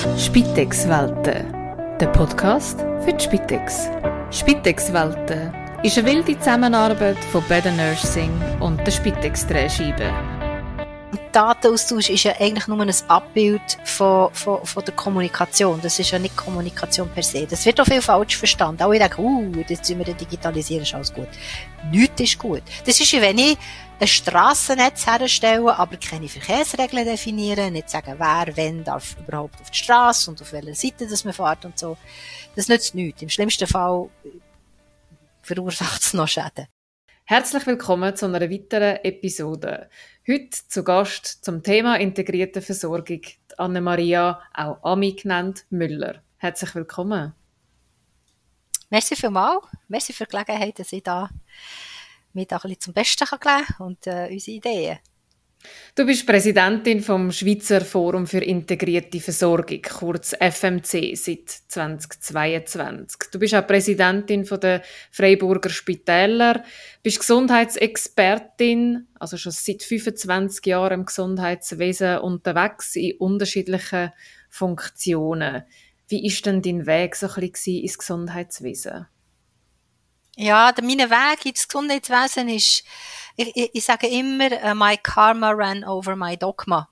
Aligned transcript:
Spitex 0.00 0.88
Welten, 0.88 1.52
der 2.00 2.06
Podcast 2.06 2.80
für 3.04 3.12
die 3.12 3.22
Spitex. 3.22 3.90
Spitex 4.30 4.90
Welten 4.94 5.52
ist 5.82 5.98
eine 5.98 6.06
wilde 6.08 6.38
Zusammenarbeit 6.38 7.18
von 7.30 7.44
Better 7.48 7.70
Nursing 7.72 8.30
und 8.60 8.78
der 8.86 8.92
Spitex 8.92 9.46
Drehscheibe. 9.46 10.10
Datenaustausch 11.32 12.08
ist 12.08 12.24
ja 12.24 12.32
eigentlich 12.40 12.66
nur 12.66 12.80
ein 12.80 12.90
Abbild 13.08 13.60
von, 13.84 14.32
von, 14.32 14.64
von 14.64 14.84
der 14.86 14.94
Kommunikation. 14.94 15.78
Das 15.82 15.98
ist 15.98 16.10
ja 16.10 16.18
nicht 16.18 16.34
Kommunikation 16.34 17.10
per 17.10 17.22
se. 17.22 17.46
Das 17.46 17.66
wird 17.66 17.78
auch 17.78 17.84
viel 17.84 18.00
falsch 18.00 18.38
verstanden. 18.38 18.82
Auch 18.82 18.92
ich 18.92 19.00
denke, 19.00 19.20
uh, 19.20 19.52
jetzt 19.68 19.84
sind 19.84 19.98
wir 19.98 20.14
digitalisieren, 20.14 20.82
ist 20.82 20.94
alles 20.94 21.12
gut. 21.12 21.28
Nichts 21.92 22.20
ist 22.22 22.38
gut. 22.38 22.62
Das 22.86 22.98
ist 22.98 23.12
wie 23.12 23.20
wenn 23.20 23.36
ich 23.36 23.58
ein 24.00 24.06
Strassennetz 24.06 25.06
herstelle, 25.06 25.78
aber 25.78 25.98
keine 25.98 26.26
Verkehrsregeln 26.26 27.04
definieren, 27.04 27.74
nicht 27.74 27.90
sagen, 27.90 28.14
wer, 28.16 28.56
wenn 28.56 28.82
darf 28.82 29.14
überhaupt 29.18 29.60
auf 29.60 29.70
die 29.70 29.76
Straße 29.76 30.30
und 30.30 30.40
auf 30.40 30.52
welcher 30.52 30.74
Seite 30.74 31.06
das 31.06 31.24
man 31.24 31.34
fährt 31.34 31.66
und 31.66 31.78
so. 31.78 31.98
Das 32.56 32.68
nützt 32.68 32.94
nichts. 32.94 33.20
Im 33.20 33.28
schlimmsten 33.28 33.66
Fall 33.66 34.08
verursacht 35.42 36.00
es 36.00 36.14
noch 36.14 36.28
Schäden. 36.28 36.66
Herzlich 37.24 37.66
willkommen 37.66 38.16
zu 38.16 38.24
einer 38.24 38.50
weiteren 38.50 39.04
Episode. 39.04 39.90
Heute 40.26 40.58
zu 40.68 40.82
Gast 40.82 41.44
zum 41.44 41.62
Thema 41.62 41.96
integrierte 41.96 42.62
Versorgung 42.62 43.20
Anne-Maria, 43.58 44.40
auch 44.54 44.82
Ami 44.82 45.12
genannt, 45.12 45.66
Müller. 45.68 46.22
Herzlich 46.38 46.74
willkommen. 46.74 47.34
Merci 48.88 49.14
vielmals. 49.14 49.66
Merci 49.88 50.14
für 50.14 50.24
die 50.24 50.30
Gelegenheit, 50.30 50.78
dass 50.78 50.90
ich 50.90 51.02
da 51.02 51.28
mir 52.32 52.46
da 52.46 52.56
ein 52.56 52.62
bisschen 52.62 52.80
zum 52.80 52.94
Besten 52.94 53.26
kann 53.26 53.64
und 53.78 54.06
äh, 54.06 54.28
unsere 54.30 54.56
Ideen. 54.56 54.98
Du 55.94 56.06
bist 56.06 56.26
Präsidentin 56.26 57.02
vom 57.02 57.32
Schweizer 57.32 57.82
Forum 57.82 58.26
für 58.26 58.38
integrierte 58.38 59.20
Versorgung, 59.20 59.82
kurz 59.82 60.32
FMC, 60.32 61.14
seit 61.14 61.50
2022. 61.68 63.30
Du 63.30 63.38
bist 63.38 63.54
auch 63.54 63.66
Präsidentin 63.66 64.46
von 64.46 64.60
der 64.60 64.82
Freiburger 65.10 65.68
Spitäler, 65.68 66.64
bist 67.02 67.20
Gesundheitsexpertin, 67.20 69.08
also 69.18 69.36
schon 69.36 69.52
seit 69.52 69.82
25 69.82 70.64
Jahren 70.64 71.00
im 71.00 71.04
Gesundheitswesen 71.04 72.18
unterwegs 72.18 72.96
in 72.96 73.16
unterschiedlichen 73.18 74.12
Funktionen. 74.48 75.64
Wie 76.08 76.26
ist 76.26 76.46
denn 76.46 76.62
dein 76.62 76.86
Weg 76.86 77.16
so 77.16 77.28
ein 77.28 77.50
bisschen 77.50 77.82
ins 77.82 77.98
Gesundheitswesen? 77.98 79.06
Ja, 80.36 80.72
mein 80.80 80.98
Weg 80.98 81.46
ins 81.46 81.66
Gesundheitswesen 81.66 82.48
ist, 82.48 82.84
ich, 83.36 83.56
ich, 83.56 83.70
ich 83.74 83.84
sage 83.84 84.06
immer, 84.06 84.50
uh, 84.64 84.74
my 84.74 84.96
karma 84.96 85.50
ran 85.50 85.84
over 85.84 86.14
my 86.14 86.36
dogma. 86.36 86.88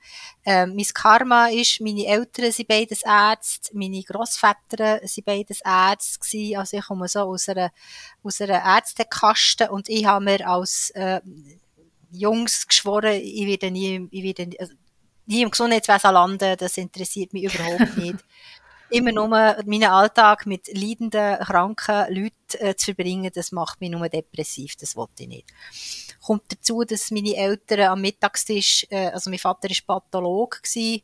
Uh, 0.47 0.67
mein 0.67 0.87
Karma 0.95 1.49
ist, 1.49 1.81
meine 1.81 2.07
Eltern 2.07 2.51
sind 2.53 2.69
beides 2.69 3.03
Ärzte, 3.03 3.71
meine 3.77 4.03
Großväter 4.03 5.01
sind 5.07 5.27
beides 5.27 5.61
Ärzte 5.65 6.19
gewesen. 6.19 6.57
Also 6.57 6.77
ich 6.79 6.85
komme 6.87 7.09
so 7.09 7.21
aus 7.21 7.49
einer, 7.49 7.71
aus 8.23 8.41
einer 8.41 8.65
Ärztekaste 8.65 9.71
und 9.71 9.89
ich 9.89 10.07
habe 10.07 10.25
mir 10.25 10.49
als 10.49 10.91
äh, 10.91 11.21
Jungs 12.11 12.67
geschworen, 12.67 13.21
ich 13.23 13.47
werde 13.47 13.71
nie, 13.71 14.09
ich 14.11 14.23
werde 14.23 14.47
nie, 14.47 14.59
also, 14.59 14.73
nie 15.27 15.43
im 15.43 15.51
Gesundheitswesen 15.51 16.13
landen, 16.13 16.57
das 16.57 16.79
interessiert 16.79 17.35
mich 17.35 17.55
überhaupt 17.55 17.97
nicht 17.99 18.25
immer 18.91 19.13
nur 19.13 19.29
meinen 19.29 19.85
Alltag 19.85 20.47
mit 20.47 20.69
leidenden, 20.69 21.39
kranken 21.41 22.07
Leuten 22.15 22.35
äh, 22.59 22.75
zu 22.77 22.87
verbringen, 22.87 23.31
das 23.35 23.53
macht 23.53 23.81
mich 23.81 23.91
nur 23.91 24.09
depressiv, 24.09 24.77
das 24.77 24.97
wollte 24.97 25.23
ich 25.25 25.29
nicht. 25.29 25.47
Kommt 26.23 26.45
dazu, 26.49 26.85
dass 26.85 27.11
meine 27.11 27.37
Eltern 27.37 27.81
am 27.81 28.01
Mittagstisch, 28.01 28.87
äh, 28.91 29.09
also 29.09 29.31
mein 29.31 29.39
Vater 29.39 29.69
war 29.69 30.01
Pathologe, 30.01 30.59
gewesen, 30.63 31.03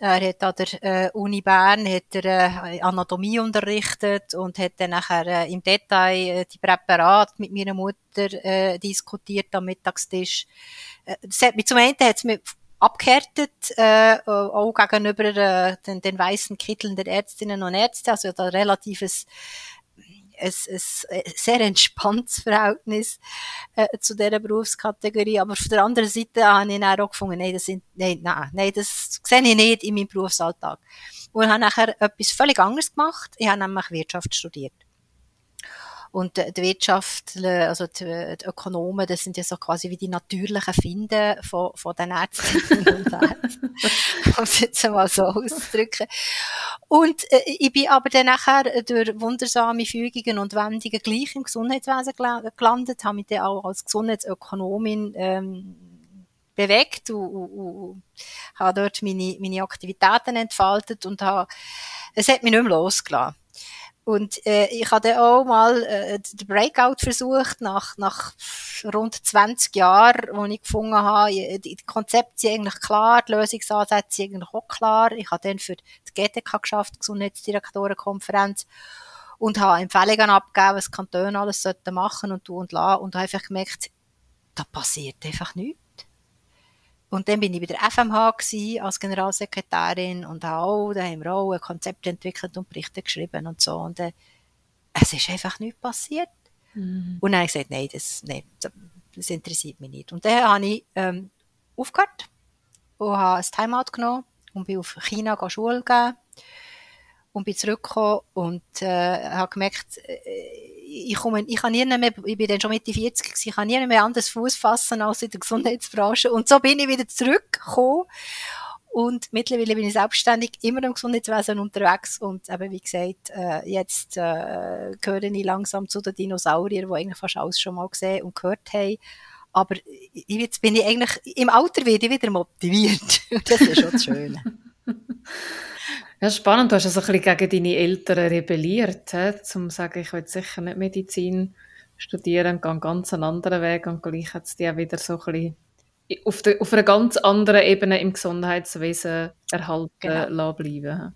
er 0.00 0.20
hat 0.28 0.42
an 0.42 0.54
der 0.58 0.82
äh, 0.82 1.10
Uni 1.12 1.42
Bern 1.42 1.86
hat 1.86 2.14
er, 2.14 2.24
äh, 2.24 2.80
Anatomie 2.80 3.38
unterrichtet 3.38 4.34
und 4.34 4.58
hat 4.58 4.72
dann 4.78 4.90
nachher 4.90 5.26
äh, 5.26 5.52
im 5.52 5.62
Detail 5.62 6.40
äh, 6.40 6.44
die 6.44 6.58
Präparate 6.58 7.34
mit 7.36 7.52
meiner 7.52 7.74
Mutter 7.74 8.32
äh, 8.44 8.78
diskutiert 8.78 9.54
am 9.54 9.66
Mittagstisch. 9.66 10.46
Äh, 11.04 11.16
hat 11.42 11.54
mich, 11.54 11.66
zum 11.66 11.76
einen 11.76 11.94
hat 12.00 12.16
es 12.16 12.24
mich 12.24 12.40
abgehärtet, 12.82 13.72
äh, 13.76 14.18
auch 14.26 14.74
gegenüber 14.74 15.24
äh, 15.24 15.76
den, 15.86 16.00
den 16.00 16.18
weißen 16.18 16.58
Kitteln 16.58 16.96
der 16.96 17.06
Ärztinnen 17.06 17.62
und 17.62 17.74
Ärzte, 17.74 18.10
also 18.10 18.32
da 18.32 18.48
relatives 18.48 19.24
ein, 20.36 20.52
ein 21.10 21.22
sehr 21.36 21.60
entspanntes 21.60 22.42
Verhältnis 22.42 23.20
äh, 23.76 23.86
zu 24.00 24.16
dieser 24.16 24.40
Berufskategorie. 24.40 25.38
Aber 25.38 25.54
von 25.54 25.68
der 25.68 25.84
anderen 25.84 26.08
Seite 26.08 26.44
habe 26.44 26.72
ich 26.72 26.80
dann 26.80 27.00
auch 27.00 27.10
gefunden, 27.10 27.38
nein, 27.38 27.52
das, 27.52 27.66
sind, 27.66 27.84
nein, 27.94 28.18
nein, 28.20 28.50
nein, 28.52 28.72
das 28.74 29.20
sehe 29.24 29.42
ich 29.42 29.54
nicht 29.54 29.84
in 29.84 29.94
meinem 29.94 30.08
Berufsalltag. 30.08 30.80
Und 31.30 31.48
habe 31.48 31.60
nachher 31.60 32.00
etwas 32.00 32.32
völlig 32.32 32.58
anderes 32.58 32.92
gemacht. 32.92 33.30
Ich 33.38 33.46
habe 33.46 33.60
nämlich 33.60 33.90
Wirtschaft 33.90 34.34
studiert. 34.34 34.74
Und 36.12 36.36
die 36.36 36.62
Wirtschaft, 36.62 37.38
also 37.42 37.86
die, 37.86 38.36
die 38.36 38.44
Ökonomen, 38.44 39.06
das 39.06 39.24
sind 39.24 39.38
ja 39.38 39.42
so 39.42 39.56
quasi 39.56 39.88
wie 39.88 39.96
die 39.96 40.08
natürlichen 40.08 40.74
Finden 40.74 41.42
von, 41.42 41.70
von 41.74 41.94
den 41.96 42.10
Ärztinnen 42.10 42.96
und 42.96 43.12
Ärzten. 43.12 43.74
um 44.36 44.44
es 44.44 44.60
jetzt 44.60 44.84
mal 44.84 45.08
so 45.08 45.22
auszudrücken. 45.22 46.06
Und 46.88 47.24
äh, 47.32 47.40
ich 47.46 47.72
bin 47.72 47.88
aber 47.88 48.10
dann 48.10 48.26
nachher 48.26 48.64
durch 48.82 49.18
wundersame 49.18 49.86
Fügungen 49.86 50.38
und 50.38 50.54
Wendungen 50.54 51.00
gleich 51.02 51.34
im 51.34 51.44
Gesundheitswesen 51.44 52.12
gelandet, 52.14 53.04
habe 53.04 53.16
mich 53.16 53.26
dann 53.26 53.40
auch 53.40 53.64
als 53.64 53.82
Gesundheitsökonomin 53.84 55.14
ähm, 55.16 55.76
bewegt 56.54 57.08
und, 57.08 57.26
und, 57.26 57.50
und 57.50 58.02
habe 58.56 58.80
dort 58.80 59.02
meine, 59.02 59.36
meine 59.40 59.62
Aktivitäten 59.62 60.36
entfaltet 60.36 61.06
und 61.06 61.22
habe, 61.22 61.50
es 62.14 62.28
hat 62.28 62.42
mich 62.42 62.52
nicht 62.52 62.62
mehr 62.62 62.70
losgelassen. 62.70 63.36
Und 64.04 64.44
äh, 64.46 64.66
ich 64.66 64.90
hatte 64.90 65.22
auch 65.22 65.44
mal 65.44 65.80
äh, 65.84 66.18
den 66.18 66.46
Breakout 66.48 66.96
versucht, 66.98 67.60
nach, 67.60 67.96
nach 67.98 68.32
rund 68.92 69.14
20 69.14 69.76
Jahren, 69.76 70.28
wo 70.32 70.44
ich 70.46 70.60
gefunden 70.60 70.96
habe, 70.96 71.30
die, 71.30 71.76
die 71.76 71.76
Konzepte 71.86 72.32
sind 72.34 72.54
eigentlich 72.54 72.80
klar, 72.80 73.22
die 73.22 73.32
Lösungsansätze 73.32 74.16
sind 74.16 74.34
eigentlich 74.34 74.52
auch 74.52 74.66
klar. 74.66 75.12
Ich 75.12 75.30
habe 75.30 75.48
dann 75.48 75.60
für 75.60 75.76
die 75.76 75.84
GTK 76.14 76.60
geschafft, 76.60 76.98
Gesundheitsdirektorenkonferenz, 76.98 78.66
und 79.38 79.60
habe 79.60 79.82
Empfehlungen 79.82 80.30
abgegeben, 80.30 80.76
was 80.76 80.90
Kantone 80.90 81.38
alles 81.38 81.62
sollten 81.62 81.94
machen 81.94 82.32
und 82.32 82.44
tun 82.44 82.58
und 82.58 82.72
lassen, 82.72 83.02
und 83.02 83.14
habe 83.14 83.22
einfach 83.22 83.42
gemerkt, 83.42 83.90
da 84.54 84.64
passiert 84.64 85.24
einfach 85.24 85.54
nichts. 85.54 85.81
Und 87.12 87.28
dann 87.28 87.40
bin 87.40 87.52
ich 87.52 87.60
bei 87.60 87.66
der 87.66 87.90
FMH 87.90 88.30
gewesen, 88.38 88.80
als 88.80 88.98
Generalsekretärin 88.98 90.24
und 90.24 90.46
auch, 90.46 90.94
da 90.94 91.02
haben 91.02 91.22
wir 91.22 91.34
auch 91.34 91.52
ein 91.52 91.60
Konzept 91.60 92.06
entwickelt 92.06 92.56
und 92.56 92.66
Berichte 92.70 93.02
geschrieben 93.02 93.46
und 93.46 93.60
so. 93.60 93.76
Und 93.76 94.00
äh, 94.00 94.12
es 94.94 95.12
ist 95.12 95.28
einfach 95.28 95.60
nichts 95.60 95.78
passiert. 95.78 96.30
Mhm. 96.72 97.18
Und 97.20 97.32
dann 97.32 97.40
habe 97.40 97.44
ich 97.44 97.52
gesagt, 97.52 97.70
nein, 97.70 97.86
das, 97.92 98.22
nein, 98.22 98.44
das 99.14 99.28
interessiert 99.28 99.78
mich 99.78 99.90
nicht. 99.90 100.10
Und 100.10 100.24
dann 100.24 100.42
habe 100.42 100.64
ich 100.64 100.86
ähm, 100.94 101.28
aufgehört 101.76 102.30
und 102.96 103.14
habe 103.14 103.40
ein 103.40 103.44
Timeout 103.44 103.92
genommen 103.92 104.24
und 104.54 104.66
bin 104.66 104.78
auf 104.78 104.96
China 105.02 105.36
Schule 105.50 105.82
gehen 105.82 106.16
und 107.32 107.44
bin 107.44 107.56
zurückgekommen 107.56 108.20
und 108.34 108.62
äh, 108.80 109.30
habe 109.30 109.50
gemerkt, 109.50 109.98
äh, 110.06 110.18
ich 110.94 111.16
komme, 111.16 111.42
ich 111.46 111.56
kann 111.56 111.72
nie 111.72 111.86
mehr, 111.86 112.12
ich 112.24 112.36
bin 112.36 112.46
dann 112.46 112.60
schon 112.60 112.70
Mitte 112.70 112.92
40 112.92 113.26
gewesen, 113.26 113.48
ich 113.48 113.54
kann 113.54 113.66
nie 113.66 113.86
mehr 113.86 114.04
anders 114.04 114.28
Fuß 114.28 114.56
fassen 114.56 115.00
als 115.00 115.22
in 115.22 115.30
der 115.30 115.40
Gesundheitsbranche. 115.40 116.30
Und 116.30 116.48
so 116.48 116.60
bin 116.60 116.78
ich 116.78 116.88
wieder 116.88 117.08
zurückgekommen. 117.08 118.04
Und 118.90 119.32
mittlerweile 119.32 119.74
bin 119.74 119.86
ich 119.86 119.94
selbstständig 119.94 120.50
immer 120.60 120.82
im 120.82 120.92
Gesundheitswesen 120.92 121.58
unterwegs 121.58 122.18
und 122.18 122.50
eben, 122.50 122.70
wie 122.70 122.80
gesagt, 122.80 123.30
äh, 123.30 123.66
jetzt 123.66 124.18
äh, 124.18 124.92
gehöre 125.00 125.22
ich 125.22 125.44
langsam 125.44 125.88
zu 125.88 126.02
den 126.02 126.14
Dinosauriern, 126.14 126.90
die 126.90 126.94
eigentlich 126.94 127.16
fast 127.16 127.38
alles 127.38 127.58
schon 127.58 127.76
mal 127.76 127.88
gesehen 127.88 128.22
und 128.22 128.34
gehört 128.34 128.70
haben. 128.74 128.98
Aber 129.54 129.76
jetzt 130.12 130.60
bin 130.60 130.76
ich 130.76 130.84
eigentlich, 130.84 131.36
im 131.36 131.48
Alter 131.48 131.86
werde 131.86 132.04
ich 132.04 132.12
wieder 132.12 132.30
motiviert. 132.30 133.22
das 133.46 133.62
ist 133.62 133.80
schon 133.80 133.92
das 133.92 134.04
Schöne. 134.04 134.42
Ja, 136.22 136.30
spannend. 136.30 136.70
Du 136.70 136.76
hast 136.76 136.86
also 136.86 137.00
ein 137.00 137.18
bisschen 137.18 137.36
gegen 137.36 137.50
deine 137.50 137.76
Eltern 137.76 138.28
rebelliert, 138.28 139.10
he? 139.10 139.32
um 139.56 139.70
zu 139.70 139.76
sagen, 139.76 139.98
ich 139.98 140.12
will 140.12 140.24
sicher 140.24 140.60
nicht 140.60 140.76
Medizin 140.76 141.56
studieren, 141.96 142.60
gehe 142.60 142.70
einen 142.70 142.80
ganz 142.80 143.12
anderen 143.12 143.60
Weg 143.60 143.88
und 143.88 144.04
gleich 144.04 144.32
hat 144.32 144.44
es 144.44 144.54
dich 144.54 144.68
auch 144.68 144.76
wieder 144.76 144.98
so 144.98 145.14
ein 145.14 145.32
bisschen 145.32 145.56
auf, 146.24 146.42
der, 146.42 146.62
auf 146.62 146.72
einer 146.72 146.84
ganz 146.84 147.16
anderen 147.16 147.64
Ebene 147.64 148.00
im 148.00 148.12
Gesundheitswesen 148.12 149.30
erhalten 149.50 149.90
genau. 149.98 150.52
bleiben. 150.52 151.12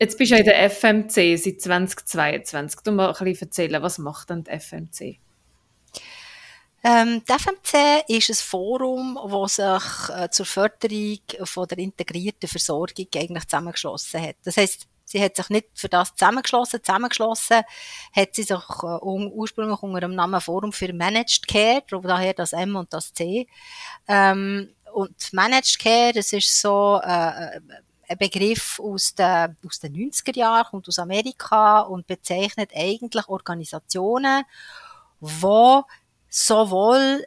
Jetzt 0.00 0.16
bist 0.16 0.30
du 0.30 0.36
ja 0.36 0.40
in 0.40 0.46
der 0.46 0.70
FMC 0.70 1.36
seit 1.36 1.60
2022. 1.60 2.80
Du 2.80 2.92
mal 2.92 3.08
ein 3.12 3.24
bisschen 3.24 3.48
erzählen, 3.48 3.82
was 3.82 3.98
macht 3.98 4.30
denn 4.30 4.42
die 4.42 4.58
FMC? 4.58 5.18
Ähm, 6.84 7.22
die 7.28 7.32
FMC 7.32 8.04
ist 8.08 8.30
ein 8.30 8.34
Forum, 8.34 9.18
das 9.30 9.56
sich 9.56 10.16
äh, 10.16 10.30
zur 10.30 10.46
Förderung 10.46 11.18
von 11.44 11.66
der 11.66 11.78
integrierten 11.78 12.48
Versorgung 12.48 13.06
eigentlich 13.16 13.44
zusammengeschlossen 13.44 14.22
hat. 14.22 14.36
Das 14.44 14.56
heißt, 14.56 14.86
sie 15.04 15.22
hat 15.22 15.34
sich 15.34 15.48
nicht 15.50 15.66
für 15.74 15.88
das 15.88 16.14
zusammengeschlossen. 16.14 16.82
Zusammengeschlossen 16.82 17.62
hat 18.14 18.34
sie 18.34 18.44
sich 18.44 18.58
äh, 18.82 18.98
ursprünglich 19.02 19.82
unter 19.82 20.00
dem 20.00 20.14
Namen 20.14 20.40
Forum 20.40 20.72
für 20.72 20.92
Managed 20.92 21.48
Care, 21.48 21.82
daher 22.02 22.34
das 22.34 22.52
M 22.52 22.76
und 22.76 22.92
das 22.92 23.12
C. 23.12 23.48
Ähm, 24.06 24.72
und 24.92 25.32
Managed 25.32 25.78
Care, 25.80 26.12
das 26.12 26.32
ist 26.32 26.60
so 26.60 27.00
äh, 27.02 27.60
ein 28.08 28.18
Begriff 28.18 28.80
aus 28.80 29.14
den, 29.14 29.56
aus 29.66 29.80
den 29.80 29.94
90er 29.94 30.36
Jahren, 30.36 30.66
kommt 30.70 30.88
aus 30.88 30.98
Amerika 30.98 31.80
und 31.80 32.06
bezeichnet 32.06 32.70
eigentlich 32.74 33.28
Organisationen, 33.28 34.44
wo 35.20 35.84
sowohl 36.28 37.24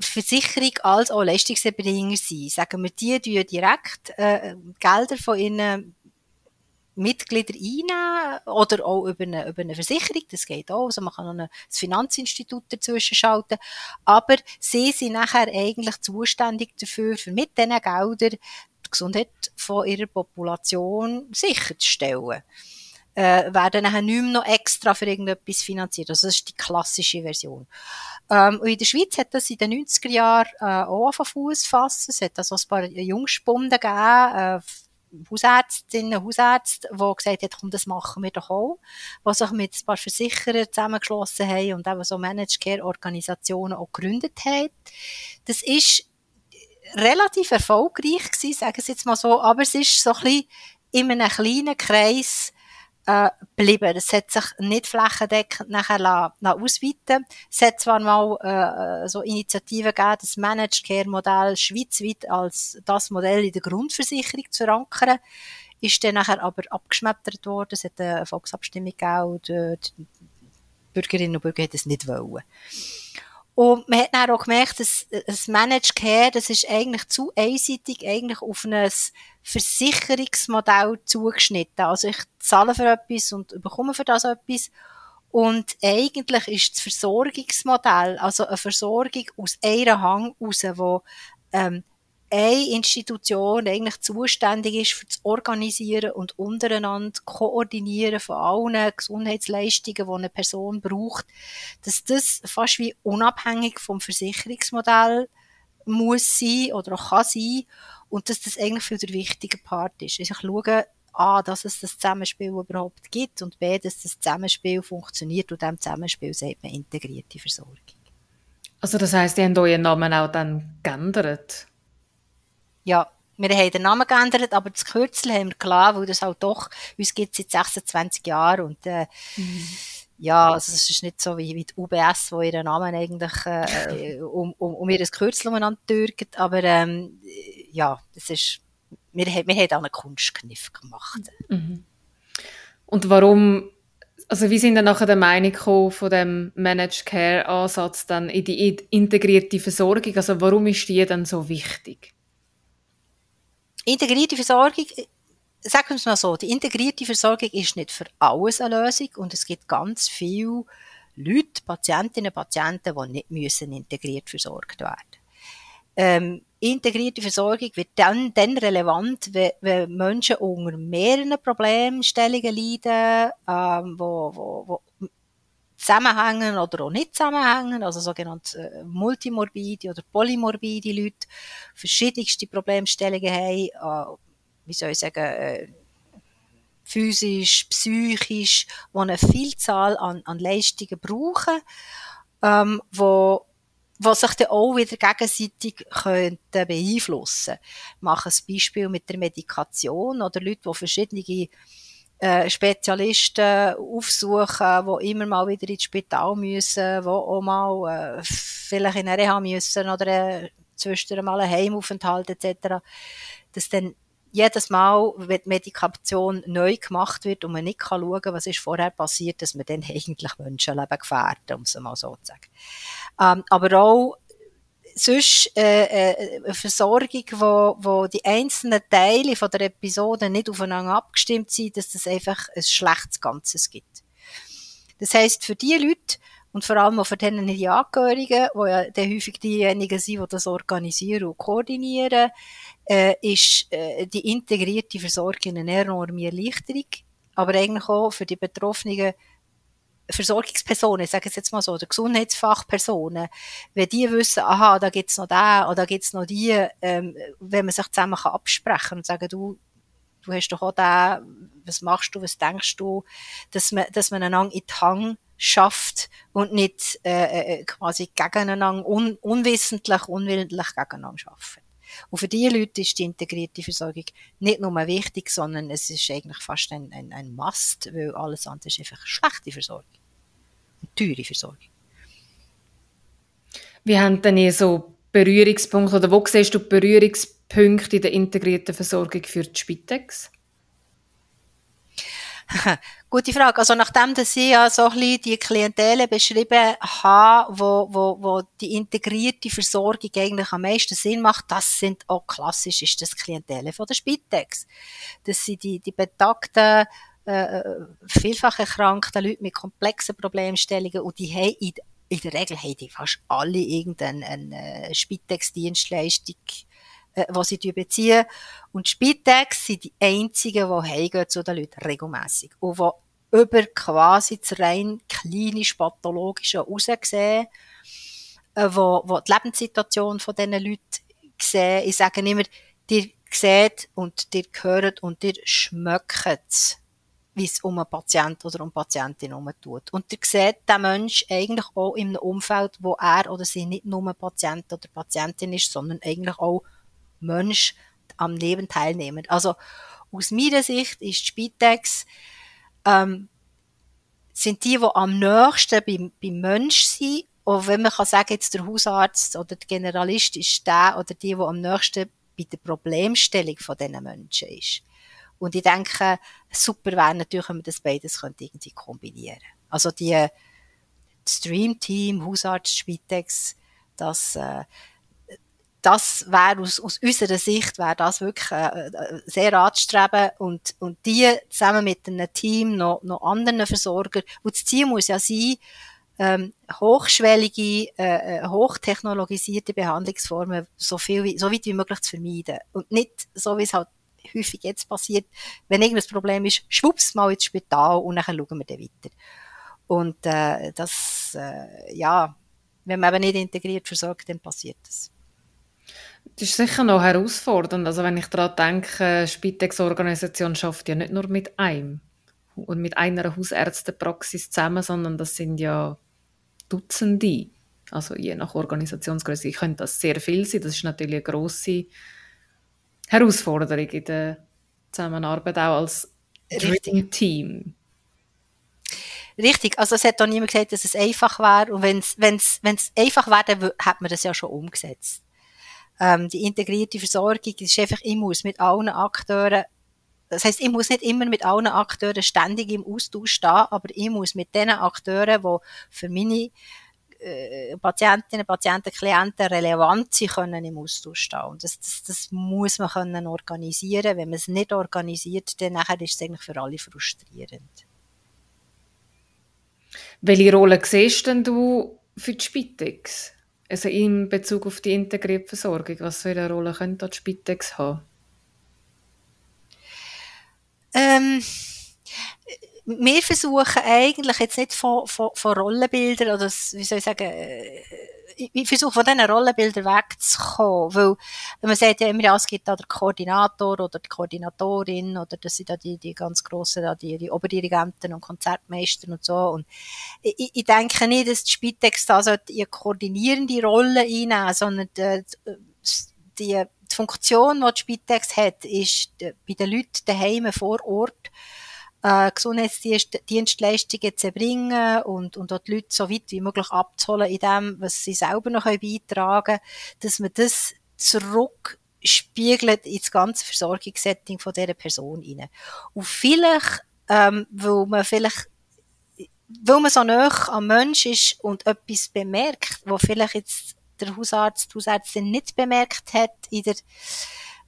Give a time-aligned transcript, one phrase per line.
[0.00, 2.52] Versicherung als auch Leistungserbringer sind.
[2.52, 5.94] Sagen wir, die die direkt äh, Gelder von ihren
[6.94, 11.36] Mitglieder einnehmen oder auch über eine, über eine Versicherung, das geht auch, also man kann
[11.36, 13.56] noch ein Finanzinstitut dazwischen schalten,
[14.04, 20.06] aber sie sind nachher eigentlich zuständig dafür, für mit diesen Geldern die Gesundheit von ihrer
[20.06, 22.42] Population sicherzustellen.
[23.14, 26.10] Äh, werden nachher nicht mehr noch extra für irgendetwas finanziert.
[26.10, 27.66] Also das ist die klassische Version.
[28.30, 31.66] Ähm, und in der Schweiz hat das in den 90er Jahren äh, auch von Fuß
[31.66, 32.12] fassen.
[32.12, 34.60] Es hat also ein paar Jungspunden gegeben, äh,
[35.30, 38.78] Hausärztinnen, Hausärzte, die gesagt haben, komm, das machen wir doch auch,
[39.26, 43.90] die sich mit ein paar Versicherern zusammengeschlossen haben und eben so Managed Care Organisationen auch
[43.92, 44.70] gegründet haben.
[45.46, 46.06] Das ist
[46.94, 50.48] relativ erfolgreich gewesen, sagen Sie jetzt mal so, aber es ist so ein bisschen
[50.92, 52.52] in einem kleinen Kreis
[53.06, 53.96] äh, geblieben.
[53.96, 57.26] Es hat sich nicht flächendeckend nachher la, la ausweiten.
[57.50, 63.10] Es hat zwar mal äh, so Initiativen gegeben, das Managed Care Modell schweizweit als das
[63.10, 65.18] Modell in der Grundversicherung zu verankern,
[65.80, 67.70] ist dann nachher aber abgeschmettert worden.
[67.72, 70.06] Es hat eine Volksabstimmung gegeben und äh, die
[70.92, 72.42] Bürgerinnen und Bürger hätten es nicht wollen.
[73.54, 78.06] Und man hat dann auch gemerkt, dass das Managed Care, das ist eigentlich zu einseitig
[78.06, 78.90] eigentlich auf ein
[79.42, 81.84] Versicherungsmodell zugeschnitten.
[81.84, 84.70] Also ich zahle für etwas und bekomme für das etwas.
[85.30, 91.02] Und eigentlich ist das Versorgungsmodell, also eine Versorgung aus einer Hang raus, wo
[91.52, 91.84] ähm,
[92.30, 100.14] eine Institution eigentlich zuständig ist für das Organisieren und untereinander Koordinieren von allen Gesundheitsleistungen, die
[100.14, 101.26] eine Person braucht,
[101.84, 105.28] dass das fast wie unabhängig vom Versicherungsmodell
[105.86, 107.64] muss sein oder auch kann sein
[108.08, 110.20] und dass das eigentlich für der wichtige Part ist.
[110.20, 114.82] Also ich schaue A, dass es das Zusammenspiel überhaupt gibt und B, dass das Zusammenspiel
[114.82, 117.76] funktioniert und dem Zusammenspiel sagt man integrierte Versorgung.
[118.80, 121.66] Also das heißt, die haben euren Namen auch dann geändert?
[122.84, 126.38] Ja, wir haben den Namen geändert, aber das Kürzel haben wir klar, weil das halt
[126.40, 126.68] doch,
[126.98, 129.06] uns gibt es seit 26 Jahren und äh,
[129.36, 129.66] mhm.
[130.18, 134.20] ja, also es ist nicht so wie, wie die UBS, wo ihren Namen eigentlich äh,
[134.20, 137.18] um, um, um ihr Kürzel umeinander türkt, aber ähm,
[137.72, 138.60] ja, das ist,
[139.12, 141.22] wir, wir haben auch einen Kunstkniff gemacht.
[141.48, 141.84] Mhm.
[142.86, 143.70] Und warum
[144.28, 148.44] also wie sind dann nachher der Meinung gekommen von dem Managed Care Ansatz dann in
[148.44, 150.16] die integrierte Versorgung?
[150.16, 152.14] Also warum ist die dann so wichtig?
[153.84, 154.86] Integrierte Versorgung,
[155.60, 159.34] sagen wir es mal so, die integrierte Versorgung ist nicht für alles eine Lösung und
[159.34, 160.64] es gibt ganz viele
[161.16, 165.20] Leute, Patientinnen und Patienten, die nicht müssen integriert versorgt werden.
[165.96, 173.98] Ähm, integrierte Versorgung wird dann, dann relevant, wenn, wenn Menschen unter mehreren Problemstellungen leiden, ähm,
[173.98, 174.80] wo, wo, wo
[175.80, 181.26] zusammenhängen oder auch nicht zusammenhängen, also sogenannte äh, multimorbide oder polymorbide Leute,
[181.74, 184.16] verschiedenste Problemstellungen haben, äh,
[184.66, 185.68] wie soll ich sagen, äh,
[186.84, 191.60] physisch, psychisch, die eine Vielzahl an, an Leistungen brauchen,
[192.42, 193.46] ähm, wo
[194.02, 197.58] was sich dann auch wieder gegenseitig könnte beeinflussen.
[197.96, 201.48] Ich mache ein Beispiel mit der Medikation oder Leute, die verschiedene
[202.20, 208.98] äh, Spezialisten aufsuchen, die immer mal wieder ins Spital müssen, die auch mal äh, vielleicht
[208.98, 212.82] in eine Reha müssen oder äh, zwischendurch mal einen Heimaufenthalt etc.,
[213.52, 213.94] dass dann
[214.32, 218.58] jedes Mal, wenn die Medikation neu gemacht wird und man nicht kann schauen, was ist
[218.58, 222.48] vorher passiert, dass man dann eigentlich Menschenleben gefährden, um es mal so zu sagen.
[223.20, 224.16] Ähm, aber auch
[224.94, 230.94] sonst äh, äh, eine Versorgung, wo, wo die einzelnen Teile von der Episode nicht aufeinander
[230.94, 234.04] abgestimmt sind, dass das einfach ein schlechtes Ganzes gibt.
[234.98, 236.18] Das heißt für die Leute
[236.52, 240.28] und vor allem auch für denen die Angehörigen, die ja dann häufig diejenigen sind, die
[240.28, 242.30] das organisieren und koordinieren,
[242.84, 246.86] äh, ist äh, die integrierte Versorgung eine enorme Erleichterung,
[247.34, 249.14] aber eigentlich auch für die Betroffenen
[250.10, 253.28] Versorgungspersonen, ich sage es jetzt mal so, oder Gesundheitsfachpersonen,
[253.74, 257.66] wenn die wissen, aha, da gibt's noch da oder da gibt's noch die, ähm, wenn
[257.66, 259.58] man sich zusammen kann absprechen und sagen, du,
[260.22, 261.22] du hast doch auch da,
[261.64, 263.04] was machst du, was denkst du,
[263.50, 268.86] dass man, dass man einander in die Hang schafft und nicht äh, äh quasi gegeneinander,
[268.86, 271.62] un, unwissentlich, unwillentlich gegeneinander schaffen.
[272.10, 274.04] Und für diese Leute ist die integrierte Versorgung
[274.38, 278.68] nicht nur wichtig, sondern es ist eigentlich fast ein, ein, ein Must, weil alles andere
[278.68, 279.99] ist einfach schlechte Versorgung
[280.94, 281.58] teure Versorgung.
[283.84, 288.74] Wie haben denn ihr so Berührungspunkte oder wo siehst du die Berührungspunkte in der integrierten
[288.74, 290.30] Versorgung für die Spitex?
[293.10, 293.58] Gute Frage.
[293.58, 298.42] Also nachdem dass ich ja so ein bisschen die Klientele beschrieben habe, wo, wo, wo
[298.60, 303.72] die integrierte Versorgung eigentlich am meisten Sinn macht, das sind auch klassisch ist das Klientele
[303.72, 304.66] von der Spitex.
[305.24, 306.86] Das sind die, die betagten,
[307.24, 307.62] äh,
[308.06, 311.72] vielfach erkrankten Leute mit komplexen Problemstellungen und die haben in,
[312.08, 316.36] in der Regel haben die fast alle irgendeine eine Spitex-Dienstleistung
[317.14, 318.24] äh, was sie beziehen.
[318.72, 322.52] Und Spitex sind die einzigen, die heimgehen zu den Leuten regelmässig.
[322.60, 322.90] Und die
[323.32, 327.46] über quasi das rein klinisch-pathologische raussehen,
[328.54, 330.80] äh, wo, wo die Lebenssituation von diesen Leuten
[331.40, 331.88] sehen.
[331.88, 332.42] Ich sage immer,
[332.90, 336.79] ihr seht und ihr hört und ihr schmeckt
[337.40, 339.90] wie es um einen Patient oder um eine Patientin herum tut.
[339.92, 343.86] Und ihr seht den Mensch eigentlich auch in einem Umfeld, wo er oder sie nicht
[343.86, 346.62] nur Patient oder Patientin ist, sondern eigentlich auch
[347.20, 347.74] Mensch
[348.18, 349.24] am Leben teilnehmen.
[349.28, 349.54] Also
[350.12, 352.04] aus meiner Sicht ist Spitex
[352.84, 353.30] ähm,
[354.34, 357.24] sind die, die am nächsten beim, beim Mensch sind.
[357.44, 361.34] Und wenn man kann sagen, jetzt der Hausarzt oder der Generalist ist der oder die,
[361.34, 364.82] die am nächsten bei der Problemstellung von diesen Menschen ist.
[365.40, 366.18] Und ich denke,
[366.52, 370.28] super wäre natürlich, wenn man das beides könnte irgendwie kombinieren Also die
[371.26, 373.56] Stream-Team, Hausarzt, Spitex,
[373.96, 374.64] das, äh,
[375.82, 380.98] das wäre aus, aus unserer Sicht wäre das wirklich äh, äh, sehr anzustreben und, und
[381.06, 384.20] die zusammen mit einem Team noch, noch anderen Versorger.
[384.42, 385.56] Und das Ziel muss ja sein,
[386.18, 392.58] ähm, hochschwellige, äh, äh, hochtechnologisierte Behandlungsformen so viel wie, so weit wie möglich zu vermeiden.
[392.72, 393.88] Und nicht so, wie es halt
[394.34, 395.26] häufig jetzt passiert,
[395.68, 399.14] wenn irgendein Problem ist, schwupps mal ins Spital und dann schauen wir dann weiter.
[399.86, 402.36] Und äh, das, äh, ja,
[402.84, 405.10] wenn man eben nicht integriert versorgt, dann passiert das.
[406.36, 407.86] Das ist sicher noch herausfordernd.
[407.86, 412.00] Also wenn ich daran denke, Spitex-Organisation schafft ja nicht nur mit einem
[412.54, 415.98] und mit einer Hausärztepraxis zusammen, sondern das sind ja
[416.68, 417.50] Dutzende.
[417.90, 420.60] Also je nach Organisationsgröße könnte das sehr viel sein.
[420.60, 421.86] Das ist natürlich eine grosse
[423.10, 424.36] Herausforderung in der
[424.92, 426.08] Zusammenarbeit auch als
[426.48, 427.74] Dream Team.
[429.36, 433.26] Richtig, also es hat auch niemand gesagt, dass es einfach wäre und wenn es einfach
[433.26, 435.22] wäre, dann hat man das ja schon umgesetzt.
[435.98, 439.64] Ähm, die integrierte Versorgung ist einfach, ich muss mit allen Akteuren
[440.30, 444.08] das heißt, ich muss nicht immer mit allen Akteuren ständig im Austausch stehen, aber ich
[444.10, 445.58] muss mit den Akteuren, die
[445.90, 446.50] für meine
[447.20, 451.42] äh, Patientinnen, Patienten, Klienten relevant sind, können im Austausch stehen.
[451.42, 454.16] Und das, das, das muss man können organisieren.
[454.16, 457.86] Wenn man es nicht organisiert, dann nachher ist es eigentlich für alle frustrierend.
[460.20, 463.32] Welche Rolle siehst denn du für die Spitex?
[463.68, 468.02] Also in Bezug auf die integrierte Versorgung, was für eine Rolle könnte die Spitex haben?
[470.92, 471.40] Ähm,
[472.86, 477.82] wir versuchen eigentlich jetzt nicht von, von, von Rollenbildern oder wie soll ich sagen, äh,
[478.36, 481.16] ich versuche von diesen Rollenbildern wegzukommen, weil
[481.60, 485.68] man sagt ja immer, es gibt da den Koordinator oder die Koordinatorin oder das sind
[485.68, 489.66] da die, die ganz grossen, da die, die Oberdirigenten und Konzertmeister und so und
[490.22, 495.24] ich, ich denke nicht, dass die Spitex da so eine koordinierende Rolle einnehmen, sondern die,
[496.38, 501.30] die, die Funktion, die die Spitex hat, ist bei den Leuten daheim vor Ort
[502.02, 507.38] äh, Gesundheitsdienstleistungen zu erbringen und, und auch die Leute so weit wie möglich abzuholen in
[507.38, 509.60] dem, was sie selber noch beitragen können,
[510.00, 515.48] dass man das zurückspiegelt ins ganze Versorgungssetting von dieser Person rein.
[515.92, 518.48] Und vielleicht, ähm, weil man vielleicht
[519.62, 524.70] weil man so nah am Mensch ist und etwas bemerkt, wo vielleicht jetzt der Hausarzt,
[524.70, 526.76] die Hausärztin nicht bemerkt hat in der